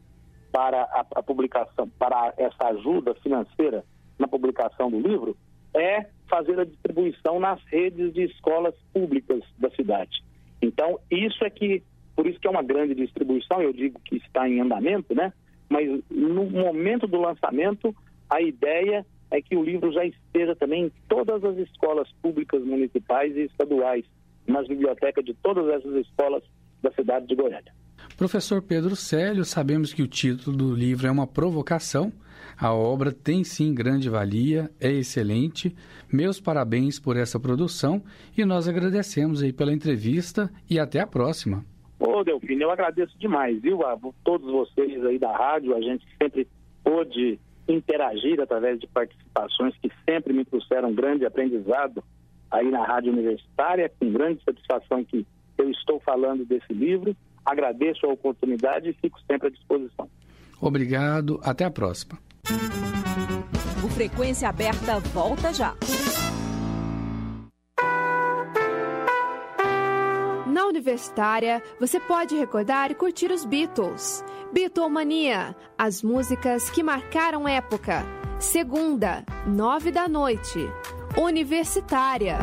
para 0.52 0.84
a, 0.84 1.06
a 1.16 1.24
publicação, 1.24 1.90
para 2.00 2.34
essa 2.38 2.68
ajuda 2.70 3.14
financeira 3.16 3.84
na 4.18 4.28
publicação 4.28 4.90
do 4.90 5.00
livro, 5.00 5.38
é 5.76 6.08
fazer 6.30 6.60
a 6.60 6.66
distribuição 6.66 7.40
nas 7.40 7.62
redes 7.66 8.14
de 8.14 8.24
escolas 8.24 8.74
públicas 8.94 9.42
da 9.60 9.70
cidade. 9.72 10.24
Então, 10.62 11.00
isso 11.12 11.44
é 11.44 11.50
que, 11.50 11.84
por 12.16 12.26
isso 12.26 12.40
que 12.40 12.48
é 12.48 12.50
uma 12.50 12.64
grande 12.64 12.96
distribuição, 12.96 13.62
eu 13.62 13.72
digo 13.72 14.00
que 14.04 14.16
está 14.18 14.48
em 14.48 14.60
andamento, 14.60 15.14
né? 15.14 15.32
Mas 15.70 15.88
no 16.10 16.46
momento 16.46 17.08
do 17.08 17.20
lançamento, 17.20 17.96
a 18.30 18.42
ideia 18.42 19.06
é 19.32 19.42
que 19.42 19.56
o 19.56 19.64
livro 19.64 19.92
já 19.92 20.06
esteja 20.06 20.56
também 20.56 20.86
em 20.86 20.92
todas 21.08 21.44
as 21.44 21.58
escolas 21.58 22.08
públicas 22.22 22.64
municipais 22.64 23.36
e 23.36 23.42
estaduais, 23.42 24.06
nas 24.48 24.68
bibliotecas 24.68 25.26
de 25.26 25.34
todas 25.36 25.68
essas 25.70 25.96
escolas 25.96 26.44
da 26.82 26.92
cidade 26.92 27.28
de 27.28 27.36
Goiânia. 27.36 27.74
Professor 28.16 28.62
Pedro 28.62 28.96
Célio, 28.96 29.44
sabemos 29.44 29.92
que 29.92 30.02
o 30.02 30.08
título 30.08 30.56
do 30.56 30.74
livro 30.74 31.08
é 31.08 31.12
uma 31.12 31.28
provocação. 31.28 32.14
A 32.58 32.74
obra 32.74 33.12
tem 33.12 33.44
sim 33.44 33.74
grande 33.74 34.10
valia, 34.10 34.72
é 34.80 34.90
excelente. 34.90 35.76
Meus 36.12 36.40
parabéns 36.40 37.00
por 37.00 37.18
essa 37.18 37.40
produção 37.40 38.02
e 38.38 38.46
nós 38.46 38.68
agradecemos 38.68 39.44
aí 39.44 39.52
pela 39.52 39.74
entrevista 39.74 40.50
e 40.70 40.80
até 40.80 41.00
a 41.00 41.08
próxima. 41.08 41.66
Ô, 42.00 42.24
Delfino, 42.24 42.64
eu 42.64 42.72
agradeço 42.72 43.18
demais, 43.18 43.62
viu? 43.62 43.86
A 43.86 43.98
todos 44.24 44.50
vocês 44.52 45.04
aí 45.06 45.20
da 45.20 45.36
rádio, 45.36 45.76
a 45.76 45.82
gente 45.82 46.06
sempre 46.22 46.48
pôde 46.84 47.40
interagir 47.68 48.40
através 48.40 48.80
de 48.80 48.88
participações 48.88 49.76
que 49.82 49.90
sempre 50.08 50.34
me 50.34 50.46
trouxeram 50.46 50.94
grande 50.94 51.26
aprendizado 51.26 52.04
aí 52.52 52.70
na 52.70 52.86
Rádio 52.86 53.12
Universitária, 53.12 53.92
com 54.00 54.12
grande 54.12 54.44
satisfação 54.44 55.04
que 55.04 55.26
eu 55.58 55.70
estou 55.72 56.00
falando 56.00 56.46
desse 56.46 56.72
livro. 56.72 57.16
Agradeço 57.44 58.06
a 58.06 58.10
oportunidade 58.10 58.90
e 58.90 58.94
fico 58.94 59.20
sempre 59.30 59.48
à 59.48 59.52
disposição. 59.52 60.10
Obrigado, 60.62 61.40
até 61.44 61.66
a 61.66 61.72
próxima. 61.72 62.18
O 63.84 63.90
Frequência 63.90 64.48
Aberta 64.50 65.00
volta 65.00 65.52
já. 65.54 65.76
Na 70.46 70.66
Universitária, 70.68 71.62
você 71.80 72.00
pode 72.00 72.36
recordar 72.36 72.92
e 72.92 72.96
curtir 72.96 73.32
os 73.32 73.44
Beatles. 73.44 74.24
Beatlemania, 74.54 75.56
as 75.78 76.04
músicas 76.04 76.70
que 76.70 76.84
marcaram 76.84 77.48
época. 77.48 78.06
Segunda, 78.40 79.26
nove 79.48 79.92
da 79.92 80.08
noite. 80.08 80.60
Universitária. 81.18 82.38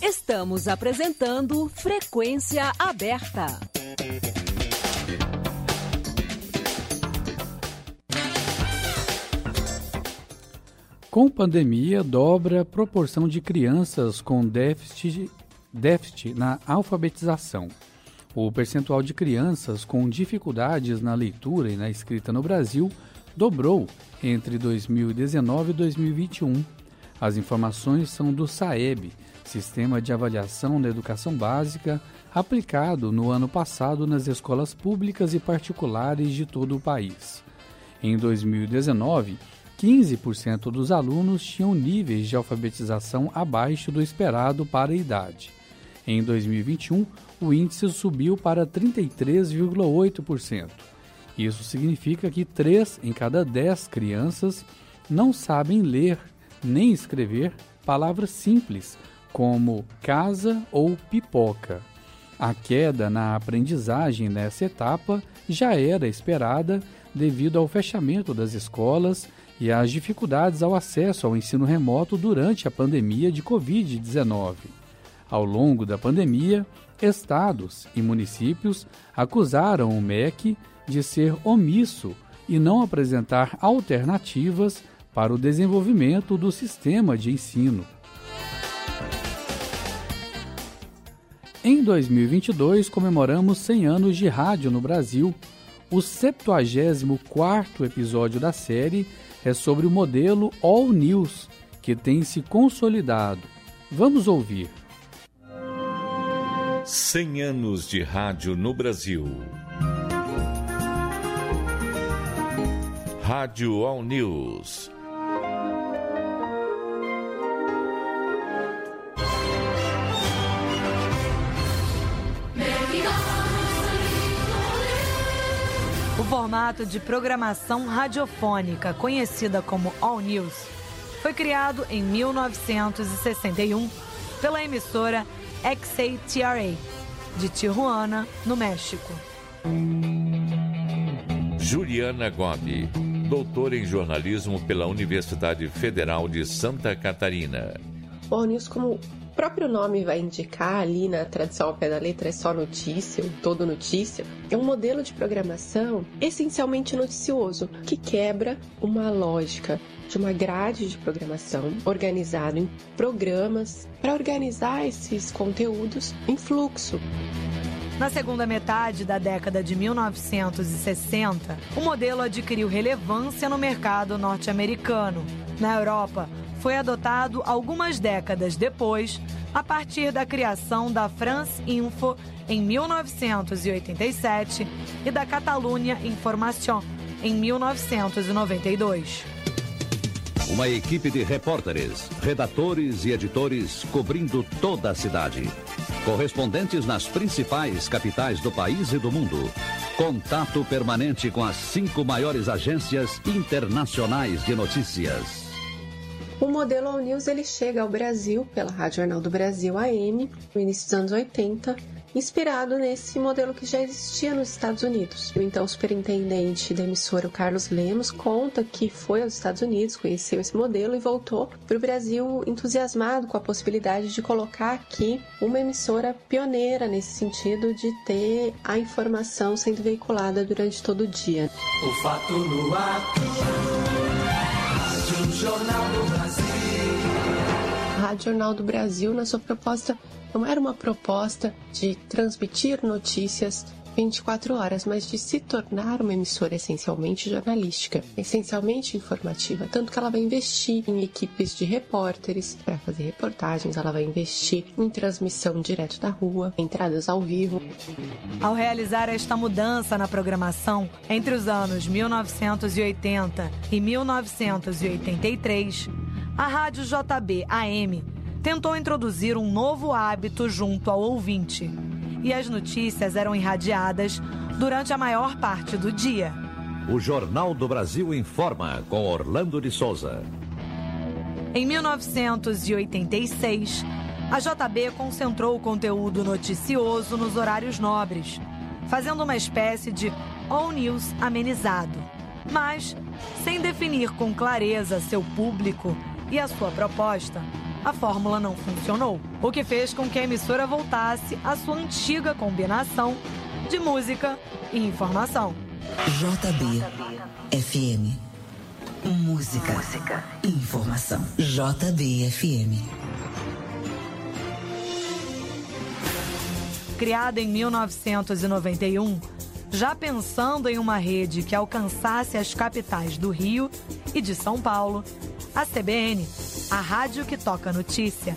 Estamos 0.00 0.68
apresentando 0.68 1.68
Frequência 1.68 2.72
Aberta. 2.78 3.46
Com 11.12 11.28
pandemia, 11.28 12.02
dobra 12.02 12.62
a 12.62 12.64
proporção 12.64 13.28
de 13.28 13.42
crianças 13.42 14.22
com 14.22 14.42
déficit, 14.42 15.30
déficit 15.70 16.32
na 16.32 16.58
alfabetização. 16.66 17.68
O 18.34 18.50
percentual 18.50 19.02
de 19.02 19.12
crianças 19.12 19.84
com 19.84 20.08
dificuldades 20.08 21.02
na 21.02 21.12
leitura 21.12 21.70
e 21.70 21.76
na 21.76 21.90
escrita 21.90 22.32
no 22.32 22.42
Brasil 22.42 22.90
dobrou 23.36 23.86
entre 24.22 24.56
2019 24.56 25.72
e 25.72 25.74
2021. 25.74 26.64
As 27.20 27.36
informações 27.36 28.08
são 28.08 28.32
do 28.32 28.48
SAEB, 28.48 29.12
Sistema 29.44 30.00
de 30.00 30.14
Avaliação 30.14 30.80
da 30.80 30.88
Educação 30.88 31.34
Básica, 31.34 32.00
aplicado 32.34 33.12
no 33.12 33.30
ano 33.30 33.48
passado 33.48 34.06
nas 34.06 34.28
escolas 34.28 34.72
públicas 34.72 35.34
e 35.34 35.38
particulares 35.38 36.30
de 36.30 36.46
todo 36.46 36.74
o 36.74 36.80
país. 36.80 37.44
Em 38.02 38.16
2019, 38.16 39.36
15% 39.82 40.70
dos 40.70 40.92
alunos 40.92 41.42
tinham 41.42 41.74
níveis 41.74 42.28
de 42.28 42.36
alfabetização 42.36 43.32
abaixo 43.34 43.90
do 43.90 44.00
esperado 44.00 44.64
para 44.64 44.92
a 44.92 44.96
idade. 44.96 45.50
Em 46.06 46.22
2021, 46.22 47.04
o 47.40 47.52
índice 47.52 47.88
subiu 47.88 48.36
para 48.36 48.64
33,8%. 48.64 50.70
Isso 51.36 51.64
significa 51.64 52.30
que 52.30 52.44
3 52.44 53.00
em 53.02 53.12
cada 53.12 53.44
10 53.44 53.88
crianças 53.88 54.64
não 55.10 55.32
sabem 55.32 55.82
ler 55.82 56.16
nem 56.62 56.92
escrever 56.92 57.52
palavras 57.84 58.30
simples 58.30 58.96
como 59.32 59.84
casa 60.00 60.62
ou 60.70 60.96
pipoca. 61.10 61.80
A 62.38 62.54
queda 62.54 63.10
na 63.10 63.34
aprendizagem 63.34 64.28
nessa 64.28 64.66
etapa 64.66 65.20
já 65.48 65.74
era 65.74 66.06
esperada 66.06 66.80
devido 67.14 67.58
ao 67.58 67.68
fechamento 67.68 68.32
das 68.32 68.54
escolas 68.54 69.28
e 69.60 69.70
às 69.70 69.90
dificuldades 69.90 70.62
ao 70.62 70.74
acesso 70.74 71.26
ao 71.26 71.36
ensino 71.36 71.64
remoto 71.64 72.16
durante 72.16 72.66
a 72.66 72.70
pandemia 72.70 73.30
de 73.30 73.42
Covid-19. 73.42 74.54
Ao 75.30 75.44
longo 75.44 75.86
da 75.86 75.96
pandemia, 75.96 76.66
estados 77.00 77.86
e 77.94 78.02
municípios 78.02 78.86
acusaram 79.16 79.90
o 79.90 80.00
MEC 80.00 80.56
de 80.86 81.02
ser 81.02 81.34
omisso 81.44 82.14
e 82.48 82.58
não 82.58 82.82
apresentar 82.82 83.56
alternativas 83.60 84.82
para 85.14 85.32
o 85.32 85.38
desenvolvimento 85.38 86.36
do 86.36 86.50
sistema 86.50 87.16
de 87.16 87.30
ensino. 87.30 87.84
Em 91.64 91.82
2022, 91.84 92.88
comemoramos 92.88 93.58
100 93.58 93.86
anos 93.86 94.16
de 94.16 94.26
rádio 94.26 94.70
no 94.70 94.80
Brasil. 94.80 95.32
O 95.92 95.96
74º 95.96 97.84
episódio 97.84 98.40
da 98.40 98.50
série 98.50 99.06
é 99.44 99.52
sobre 99.52 99.86
o 99.86 99.90
modelo 99.90 100.50
All 100.62 100.90
News, 100.90 101.50
que 101.82 101.94
tem 101.94 102.22
se 102.22 102.40
consolidado. 102.40 103.42
Vamos 103.90 104.26
ouvir. 104.26 104.70
100 106.82 107.42
anos 107.42 107.86
de 107.86 108.02
rádio 108.02 108.56
no 108.56 108.72
Brasil. 108.72 109.26
Rádio 113.22 113.84
All 113.84 114.02
News. 114.02 114.90
Formato 126.52 126.84
de 126.84 127.00
programação 127.00 127.86
radiofônica, 127.86 128.92
conhecida 128.92 129.62
como 129.62 129.90
All 130.02 130.20
News, 130.20 130.52
foi 131.22 131.32
criado 131.32 131.86
em 131.88 132.02
1961 132.02 133.88
pela 134.38 134.62
emissora 134.62 135.26
XATRA, 135.62 136.76
de 137.38 137.48
Tijuana, 137.48 138.28
no 138.44 138.54
México. 138.54 139.14
Juliana 141.58 142.28
Gobi, 142.28 142.86
doutora 143.30 143.74
em 143.74 143.86
jornalismo 143.86 144.60
pela 144.66 144.86
Universidade 144.86 145.66
Federal 145.68 146.28
de 146.28 146.44
Santa 146.44 146.94
Catarina. 146.94 147.72
All 148.30 148.44
News, 148.44 148.68
como 148.68 149.00
próprio 149.32 149.68
nome 149.68 150.04
vai 150.04 150.20
indicar 150.20 150.80
ali 150.80 151.08
na 151.08 151.24
tradução 151.24 151.68
ao 151.68 151.74
pé 151.74 151.88
da 151.88 151.98
letra, 151.98 152.28
é 152.28 152.32
só 152.32 152.52
notícia, 152.52 153.24
todo 153.42 153.66
notícia. 153.66 154.24
É 154.50 154.56
um 154.56 154.64
modelo 154.64 155.02
de 155.02 155.12
programação 155.12 156.04
essencialmente 156.20 156.96
noticioso, 156.96 157.68
que 157.84 157.96
quebra 157.96 158.58
uma 158.80 159.10
lógica 159.10 159.80
de 160.08 160.18
uma 160.18 160.32
grade 160.32 160.88
de 160.88 160.98
programação 160.98 161.72
organizado 161.84 162.58
em 162.58 162.68
programas 162.96 163.88
para 164.00 164.12
organizar 164.12 164.86
esses 164.86 165.30
conteúdos 165.30 166.14
em 166.28 166.36
fluxo. 166.36 167.00
Na 167.98 168.10
segunda 168.10 168.46
metade 168.46 169.04
da 169.04 169.18
década 169.18 169.62
de 169.62 169.76
1960, 169.76 171.56
o 171.76 171.80
modelo 171.80 172.22
adquiriu 172.22 172.66
relevância 172.68 173.48
no 173.48 173.56
mercado 173.56 174.18
norte-americano. 174.18 175.24
Na 175.60 175.76
Europa, 175.76 176.28
foi 176.62 176.76
adotado 176.76 177.42
algumas 177.44 177.98
décadas 177.98 178.54
depois, 178.54 179.20
a 179.52 179.64
partir 179.64 180.12
da 180.12 180.24
criação 180.24 180.92
da 180.92 181.08
France 181.08 181.60
Info 181.66 182.16
em 182.48 182.62
1987 182.62 184.64
e 185.04 185.10
da 185.10 185.26
Catalunha 185.26 185.98
Information 186.04 186.80
em 187.20 187.34
1992. 187.34 189.24
Uma 190.50 190.68
equipe 190.68 191.10
de 191.10 191.24
repórteres, 191.24 192.08
redatores 192.22 193.04
e 193.04 193.10
editores 193.10 193.84
cobrindo 193.90 194.46
toda 194.60 194.90
a 194.90 194.94
cidade. 194.94 195.50
Correspondentes 196.04 196.86
nas 196.86 197.08
principais 197.08 197.88
capitais 197.88 198.38
do 198.40 198.52
país 198.52 198.92
e 198.92 198.98
do 198.98 199.10
mundo. 199.10 199.50
Contato 199.96 200.64
permanente 200.66 201.28
com 201.28 201.42
as 201.42 201.56
cinco 201.56 202.04
maiores 202.04 202.48
agências 202.48 203.20
internacionais 203.26 204.44
de 204.44 204.54
notícias. 204.54 205.41
O 206.40 206.46
modelo 206.46 206.88
All 206.88 206.98
News 206.98 207.26
ele 207.26 207.44
chega 207.44 207.82
ao 207.82 207.88
Brasil 207.88 208.46
pela 208.54 208.70
Rádio 208.70 208.96
Jornal 208.96 209.20
do 209.20 209.30
Brasil 209.30 209.78
AM 209.78 210.30
no 210.54 210.60
início 210.60 210.84
dos 210.84 210.94
anos 210.94 211.12
80 211.12 211.76
inspirado 212.14 212.78
nesse 212.78 213.18
modelo 213.18 213.54
que 213.54 213.64
já 213.64 213.80
existia 213.80 214.34
nos 214.34 214.50
Estados 214.50 214.82
Unidos. 214.82 215.32
O 215.34 215.40
então 215.40 215.66
superintendente 215.66 216.74
da 216.74 216.84
emissora, 216.84 217.26
o 217.26 217.30
Carlos 217.30 217.70
Lemos, 217.70 218.10
conta 218.10 218.62
que 218.62 218.90
foi 218.90 219.22
aos 219.22 219.34
Estados 219.34 219.62
Unidos, 219.62 219.96
conheceu 219.96 220.40
esse 220.40 220.56
modelo 220.56 220.94
e 220.94 220.98
voltou 220.98 221.48
para 221.66 221.76
o 221.76 221.80
Brasil 221.80 222.42
entusiasmado 222.46 223.26
com 223.26 223.36
a 223.36 223.40
possibilidade 223.40 224.12
de 224.12 224.22
colocar 224.22 224.72
aqui 224.72 225.20
uma 225.40 225.60
emissora 225.60 226.14
pioneira 226.28 226.86
nesse 226.86 227.12
sentido 227.12 227.74
de 227.74 227.90
ter 228.04 228.54
a 228.62 228.78
informação 228.78 229.56
sendo 229.56 229.82
veiculada 229.82 230.44
durante 230.44 230.82
todo 230.82 231.02
o 231.02 231.06
dia. 231.06 231.50
O 231.82 232.02
fato 232.02 232.32
no 232.32 232.74
ato, 232.74 233.20
Rádio 234.28 235.32
Jornal 235.32 235.88
do. 235.92 236.01
Rádio 238.12 238.26
Jornal 238.26 238.52
do 238.52 238.62
Brasil, 238.62 239.14
na 239.14 239.24
sua 239.24 239.38
proposta 239.38 239.96
não 240.34 240.44
era 240.44 240.60
uma 240.60 240.74
proposta 240.74 241.54
de 241.72 241.94
transmitir 242.10 242.84
notícias 242.84 243.64
24 243.96 244.54
horas, 244.54 244.84
mas 244.84 245.10
de 245.10 245.16
se 245.16 245.40
tornar 245.40 246.02
uma 246.02 246.12
emissora 246.12 246.54
essencialmente 246.54 247.30
jornalística, 247.30 248.04
essencialmente 248.16 248.98
informativa. 248.98 249.66
Tanto 249.70 249.90
que 249.90 249.98
ela 249.98 250.10
vai 250.10 250.20
investir 250.20 250.84
em 250.86 251.02
equipes 251.02 251.56
de 251.56 251.64
repórteres 251.64 252.58
para 252.62 252.76
fazer 252.78 253.04
reportagens, 253.04 253.78
ela 253.78 253.92
vai 253.92 254.04
investir 254.04 254.66
em 254.76 254.90
transmissão 254.90 255.62
direto 255.62 255.98
da 255.98 256.10
rua, 256.10 256.52
entradas 256.58 257.08
ao 257.08 257.22
vivo. 257.22 257.62
Ao 258.42 258.52
realizar 258.54 259.08
esta 259.08 259.38
mudança 259.38 259.96
na 259.96 260.06
programação, 260.06 260.86
entre 261.08 261.34
os 261.34 261.48
anos 261.48 261.86
1980 261.86 263.50
e 263.70 263.80
1983, 263.80 265.88
a 266.36 266.46
Rádio 266.46 266.84
JB 266.84 267.46
AM 267.48 268.04
tentou 268.42 268.76
introduzir 268.76 269.36
um 269.36 269.50
novo 269.50 269.92
hábito 269.92 270.48
junto 270.48 270.90
ao 270.90 271.00
ouvinte. 271.00 271.70
E 272.22 272.32
as 272.32 272.48
notícias 272.48 273.16
eram 273.16 273.34
irradiadas 273.34 274.20
durante 274.58 274.92
a 274.92 274.98
maior 274.98 275.36
parte 275.36 275.76
do 275.76 275.92
dia. 275.92 276.32
O 276.88 276.98
Jornal 276.98 277.54
do 277.54 277.68
Brasil 277.68 278.14
informa 278.14 278.82
com 278.88 279.06
Orlando 279.06 279.60
de 279.60 279.70
Souza. 279.70 280.22
Em 281.54 281.66
1986, 281.66 283.84
a 284.30 284.38
JB 284.38 284.92
concentrou 284.92 285.56
o 285.56 285.60
conteúdo 285.60 286.24
noticioso 286.24 287.16
nos 287.16 287.36
horários 287.36 287.78
nobres, 287.78 288.40
fazendo 288.88 289.22
uma 289.22 289.36
espécie 289.36 289.92
de 289.92 290.10
all 290.48 290.72
news 290.72 291.14
amenizado, 291.20 291.98
mas 292.50 292.96
sem 293.44 293.60
definir 293.60 294.10
com 294.12 294.32
clareza 294.32 294.98
seu 295.00 295.22
público 295.36 295.94
e 296.32 296.40
a 296.40 296.48
sua 296.48 296.72
proposta 296.72 297.40
a 297.84 297.92
fórmula 297.92 298.38
não 298.38 298.54
funcionou, 298.54 299.20
o 299.40 299.50
que 299.50 299.64
fez 299.64 299.92
com 299.92 300.08
que 300.08 300.18
a 300.18 300.22
emissora 300.22 300.66
voltasse 300.66 301.36
à 301.42 301.56
sua 301.56 301.76
antiga 301.76 302.32
combinação 302.32 303.16
de 303.68 303.78
música 303.78 304.38
e 304.72 304.78
informação. 304.78 305.52
JB 306.06 306.80
FM. 307.60 308.16
Música. 309.04 309.72
Música. 309.72 310.24
Informação. 310.44 311.26
JB 311.36 312.30
FM. 312.30 312.78
Criada 316.96 317.40
em 317.40 317.48
1991, 317.48 319.20
já 319.72 319.92
pensando 319.96 320.68
em 320.68 320.78
uma 320.78 320.98
rede 320.98 321.42
que 321.42 321.56
alcançasse 321.56 322.36
as 322.36 322.54
capitais 322.54 323.18
do 323.18 323.30
Rio 323.30 323.68
e 324.14 324.20
de 324.20 324.36
São 324.36 324.60
Paulo, 324.60 325.02
a 325.54 325.66
CBN 325.66 326.26
a 326.70 326.80
rádio 326.80 327.26
que 327.26 327.36
toca 327.36 327.72
notícia 327.72 328.34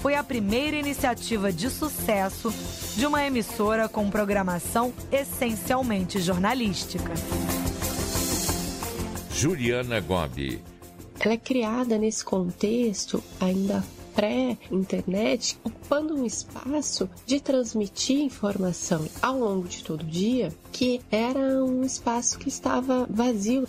foi 0.00 0.14
a 0.14 0.22
primeira 0.22 0.76
iniciativa 0.76 1.52
de 1.52 1.68
sucesso 1.68 2.52
de 2.96 3.06
uma 3.06 3.24
emissora 3.24 3.88
com 3.88 4.08
programação 4.10 4.92
essencialmente 5.10 6.20
jornalística. 6.20 7.12
Juliana 9.32 10.00
Gobi. 10.00 10.62
Ela 11.18 11.34
é 11.34 11.36
criada 11.36 11.98
nesse 11.98 12.24
contexto 12.24 13.22
ainda 13.40 13.84
pré-internet, 14.14 15.58
ocupando 15.64 16.14
um 16.14 16.26
espaço 16.26 17.08
de 17.26 17.40
transmitir 17.40 18.20
informação 18.20 19.06
ao 19.20 19.38
longo 19.38 19.66
de 19.66 19.82
todo 19.82 20.02
o 20.02 20.06
dia, 20.06 20.52
que 20.70 21.00
era 21.10 21.64
um 21.64 21.82
espaço 21.82 22.38
que 22.38 22.48
estava 22.48 23.06
vazio. 23.08 23.66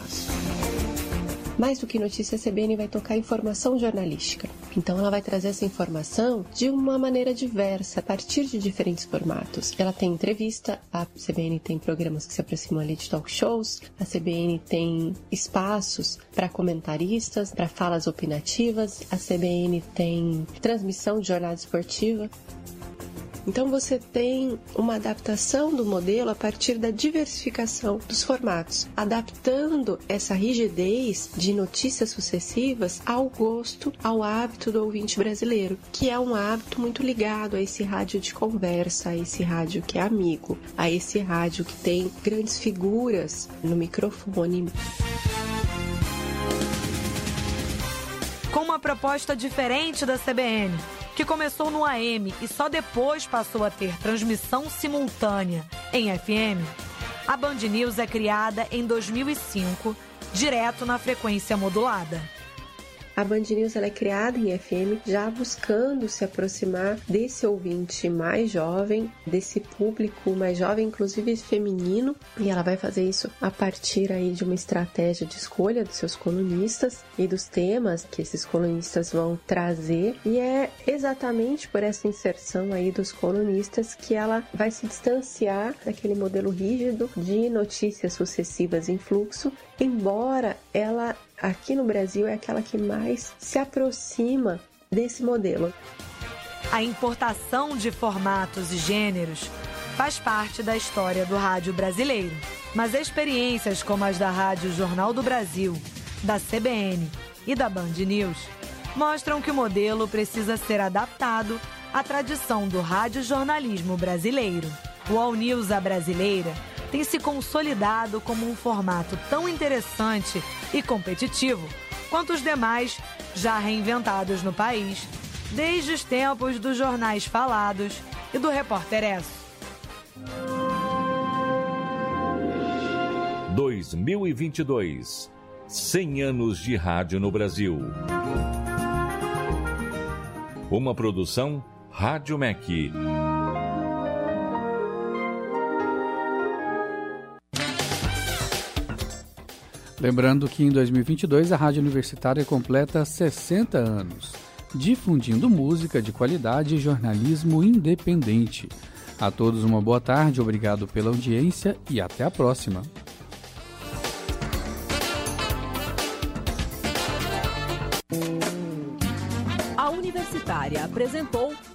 Mais 1.57 1.77
do 1.77 1.85
que 1.85 1.99
notícia, 1.99 2.35
a 2.35 2.39
CBN 2.39 2.75
vai 2.75 2.87
tocar 2.87 3.15
informação 3.15 3.77
jornalística. 3.77 4.49
Então, 4.75 4.97
ela 4.97 5.11
vai 5.11 5.21
trazer 5.21 5.49
essa 5.49 5.63
informação 5.63 6.43
de 6.53 6.69
uma 6.69 6.97
maneira 6.97 7.33
diversa, 7.33 7.99
a 7.99 8.03
partir 8.03 8.45
de 8.45 8.57
diferentes 8.57 9.05
formatos. 9.05 9.71
Ela 9.77 9.93
tem 9.93 10.11
entrevista, 10.11 10.79
a 10.91 11.05
CBN 11.05 11.59
tem 11.59 11.77
programas 11.77 12.25
que 12.25 12.33
se 12.33 12.41
aproximam 12.41 12.81
ali 12.81 12.95
de 12.95 13.07
talk 13.07 13.29
shows, 13.31 13.81
a 13.99 14.05
CBN 14.05 14.59
tem 14.67 15.13
espaços 15.31 16.17
para 16.33 16.49
comentaristas, 16.49 17.51
para 17.51 17.67
falas 17.67 18.07
opinativas, 18.07 19.03
a 19.11 19.17
CBN 19.17 19.81
tem 19.93 20.47
transmissão 20.59 21.19
de 21.19 21.27
jornada 21.27 21.53
esportiva. 21.53 22.29
Então 23.45 23.69
você 23.69 23.99
tem 23.99 24.57
uma 24.75 24.95
adaptação 24.95 25.73
do 25.75 25.85
modelo 25.85 26.29
a 26.29 26.35
partir 26.35 26.77
da 26.77 26.91
diversificação 26.91 27.99
dos 28.07 28.23
formatos, 28.23 28.87
adaptando 28.95 29.99
essa 30.07 30.33
rigidez 30.33 31.29
de 31.35 31.53
notícias 31.53 32.11
sucessivas 32.11 33.01
ao 33.05 33.29
gosto, 33.29 33.91
ao 34.01 34.23
hábito 34.23 34.71
do 34.71 34.83
ouvinte 34.83 35.17
brasileiro, 35.17 35.77
que 35.91 36.09
é 36.09 36.17
um 36.17 36.33
hábito 36.33 36.79
muito 36.79 37.03
ligado 37.03 37.55
a 37.55 37.61
esse 37.61 37.83
rádio 37.83 38.19
de 38.19 38.33
conversa, 38.33 39.09
a 39.09 39.17
esse 39.17 39.43
rádio 39.43 39.81
que 39.81 39.97
é 39.97 40.01
amigo, 40.01 40.57
a 40.77 40.89
esse 40.89 41.19
rádio 41.19 41.65
que 41.65 41.75
tem 41.75 42.11
grandes 42.23 42.59
figuras 42.59 43.49
no 43.61 43.75
microfone. 43.75 44.71
Com 48.53 48.61
uma 48.61 48.79
proposta 48.79 49.35
diferente 49.35 50.05
da 50.05 50.17
CBN, 50.17 50.71
que 51.15 51.25
começou 51.25 51.69
no 51.69 51.85
AM 51.85 52.33
e 52.41 52.47
só 52.47 52.67
depois 52.67 53.25
passou 53.25 53.63
a 53.63 53.69
ter 53.69 53.95
transmissão 53.99 54.69
simultânea 54.69 55.65
em 55.91 56.17
FM, 56.17 56.61
a 57.27 57.37
Band 57.37 57.55
News 57.55 57.99
é 57.99 58.07
criada 58.07 58.67
em 58.71 58.85
2005, 58.85 59.95
direto 60.33 60.85
na 60.85 60.97
frequência 60.97 61.55
modulada. 61.55 62.21
A 63.15 63.23
Band 63.23 63.43
News 63.51 63.75
ela 63.75 63.85
é 63.85 63.91
criada 63.91 64.39
em 64.39 64.57
FM 64.57 65.05
já 65.05 65.29
buscando 65.29 66.09
se 66.09 66.25
aproximar 66.25 66.97
desse 67.07 67.45
ouvinte 67.45 68.09
mais 68.09 68.49
jovem, 68.49 69.11
desse 69.25 69.59
público 69.59 70.31
mais 70.31 70.57
jovem, 70.57 70.87
inclusive 70.87 71.35
feminino, 71.37 72.15
e 72.39 72.49
ela 72.49 72.63
vai 72.63 72.75
fazer 72.75 73.07
isso 73.07 73.29
a 73.39 73.51
partir 73.51 74.11
aí 74.11 74.31
de 74.31 74.43
uma 74.43 74.55
estratégia 74.55 75.27
de 75.27 75.35
escolha 75.35 75.83
dos 75.83 75.95
seus 75.95 76.15
colunistas 76.15 77.03
e 77.15 77.27
dos 77.27 77.43
temas 77.43 78.03
que 78.09 78.21
esses 78.21 78.43
colunistas 78.43 79.11
vão 79.11 79.39
trazer, 79.45 80.15
e 80.25 80.39
é 80.39 80.71
exatamente 80.87 81.67
por 81.67 81.83
essa 81.83 82.07
inserção 82.07 82.73
aí 82.73 82.91
dos 82.91 83.11
colunistas 83.11 83.93
que 83.93 84.15
ela 84.15 84.43
vai 84.51 84.71
se 84.71 84.87
distanciar 84.87 85.75
daquele 85.85 86.15
modelo 86.15 86.49
rígido 86.49 87.07
de 87.15 87.47
notícias 87.47 88.13
sucessivas 88.13 88.89
em 88.89 88.97
fluxo, 88.97 89.51
embora 89.79 90.57
ela 90.73 91.15
aqui 91.41 91.75
no 91.75 91.83
Brasil 91.83 92.27
é 92.27 92.33
aquela 92.33 92.61
que 92.61 92.77
mais 92.77 93.33
se 93.37 93.59
aproxima 93.59 94.59
desse 94.91 95.23
modelo. 95.23 95.73
A 96.71 96.81
importação 96.81 97.75
de 97.75 97.91
formatos 97.91 98.71
e 98.71 98.77
gêneros 98.77 99.49
faz 99.95 100.17
parte 100.17 100.63
da 100.63 100.75
história 100.75 101.25
do 101.25 101.35
rádio 101.35 101.73
brasileiro. 101.73 102.35
Mas 102.73 102.95
experiências 102.95 103.83
como 103.83 104.03
as 104.03 104.17
da 104.17 104.31
Rádio 104.31 104.73
Jornal 104.73 105.13
do 105.13 105.21
Brasil, 105.21 105.79
da 106.23 106.39
CBN 106.39 107.07
e 107.45 107.53
da 107.53 107.69
Band 107.69 107.93
News 107.97 108.37
mostram 108.95 109.41
que 109.41 109.51
o 109.51 109.53
modelo 109.53 110.07
precisa 110.07 110.57
ser 110.57 110.79
adaptado 110.79 111.59
à 111.93 112.03
tradição 112.03 112.67
do 112.67 112.81
radiojornalismo 112.81 113.97
brasileiro. 113.97 114.71
O 115.09 115.17
All 115.17 115.33
News 115.33 115.71
a 115.71 115.79
Brasileira 115.79 116.53
tem 116.91 117.03
se 117.03 117.19
consolidado 117.19 118.21
como 118.21 118.49
um 118.49 118.55
formato 118.55 119.17
tão 119.29 119.49
interessante 119.49 120.41
e 120.73 120.81
competitivo 120.81 121.67
quanto 122.09 122.33
os 122.33 122.43
demais 122.43 122.99
já 123.33 123.57
reinventados 123.57 124.43
no 124.43 124.53
país, 124.53 125.07
desde 125.51 125.93
os 125.93 126.03
tempos 126.03 126.59
dos 126.59 126.77
jornais 126.77 127.25
falados 127.25 127.99
e 128.31 128.37
do 128.37 128.49
Repórter 128.49 129.03
S. 129.03 129.27
2022 133.55 135.31
100 135.67 136.21
anos 136.21 136.59
de 136.59 136.75
rádio 136.75 137.19
no 137.19 137.31
Brasil. 137.31 137.79
Uma 140.69 140.93
produção 140.93 141.63
Rádio 141.89 142.37
MEC. 142.37 142.91
Lembrando 150.03 150.49
que 150.49 150.65
em 150.65 150.69
2022 150.69 151.53
a 151.53 151.55
Rádio 151.55 151.81
Universitária 151.81 152.43
completa 152.43 153.05
60 153.05 153.77
anos, 153.77 154.33
difundindo 154.75 155.49
música 155.49 156.01
de 156.01 156.11
qualidade 156.11 156.75
e 156.75 156.77
jornalismo 156.77 157.63
independente. 157.63 158.67
A 159.17 159.31
todos 159.31 159.63
uma 159.63 159.81
boa 159.81 160.01
tarde, 160.01 160.41
obrigado 160.41 160.85
pela 160.87 161.07
audiência 161.07 161.77
e 161.89 162.01
até 162.01 162.25
a 162.25 162.29
próxima. 162.29 162.81
A 169.77 169.89
Universitária 169.89 170.83
apresentou 170.83 171.53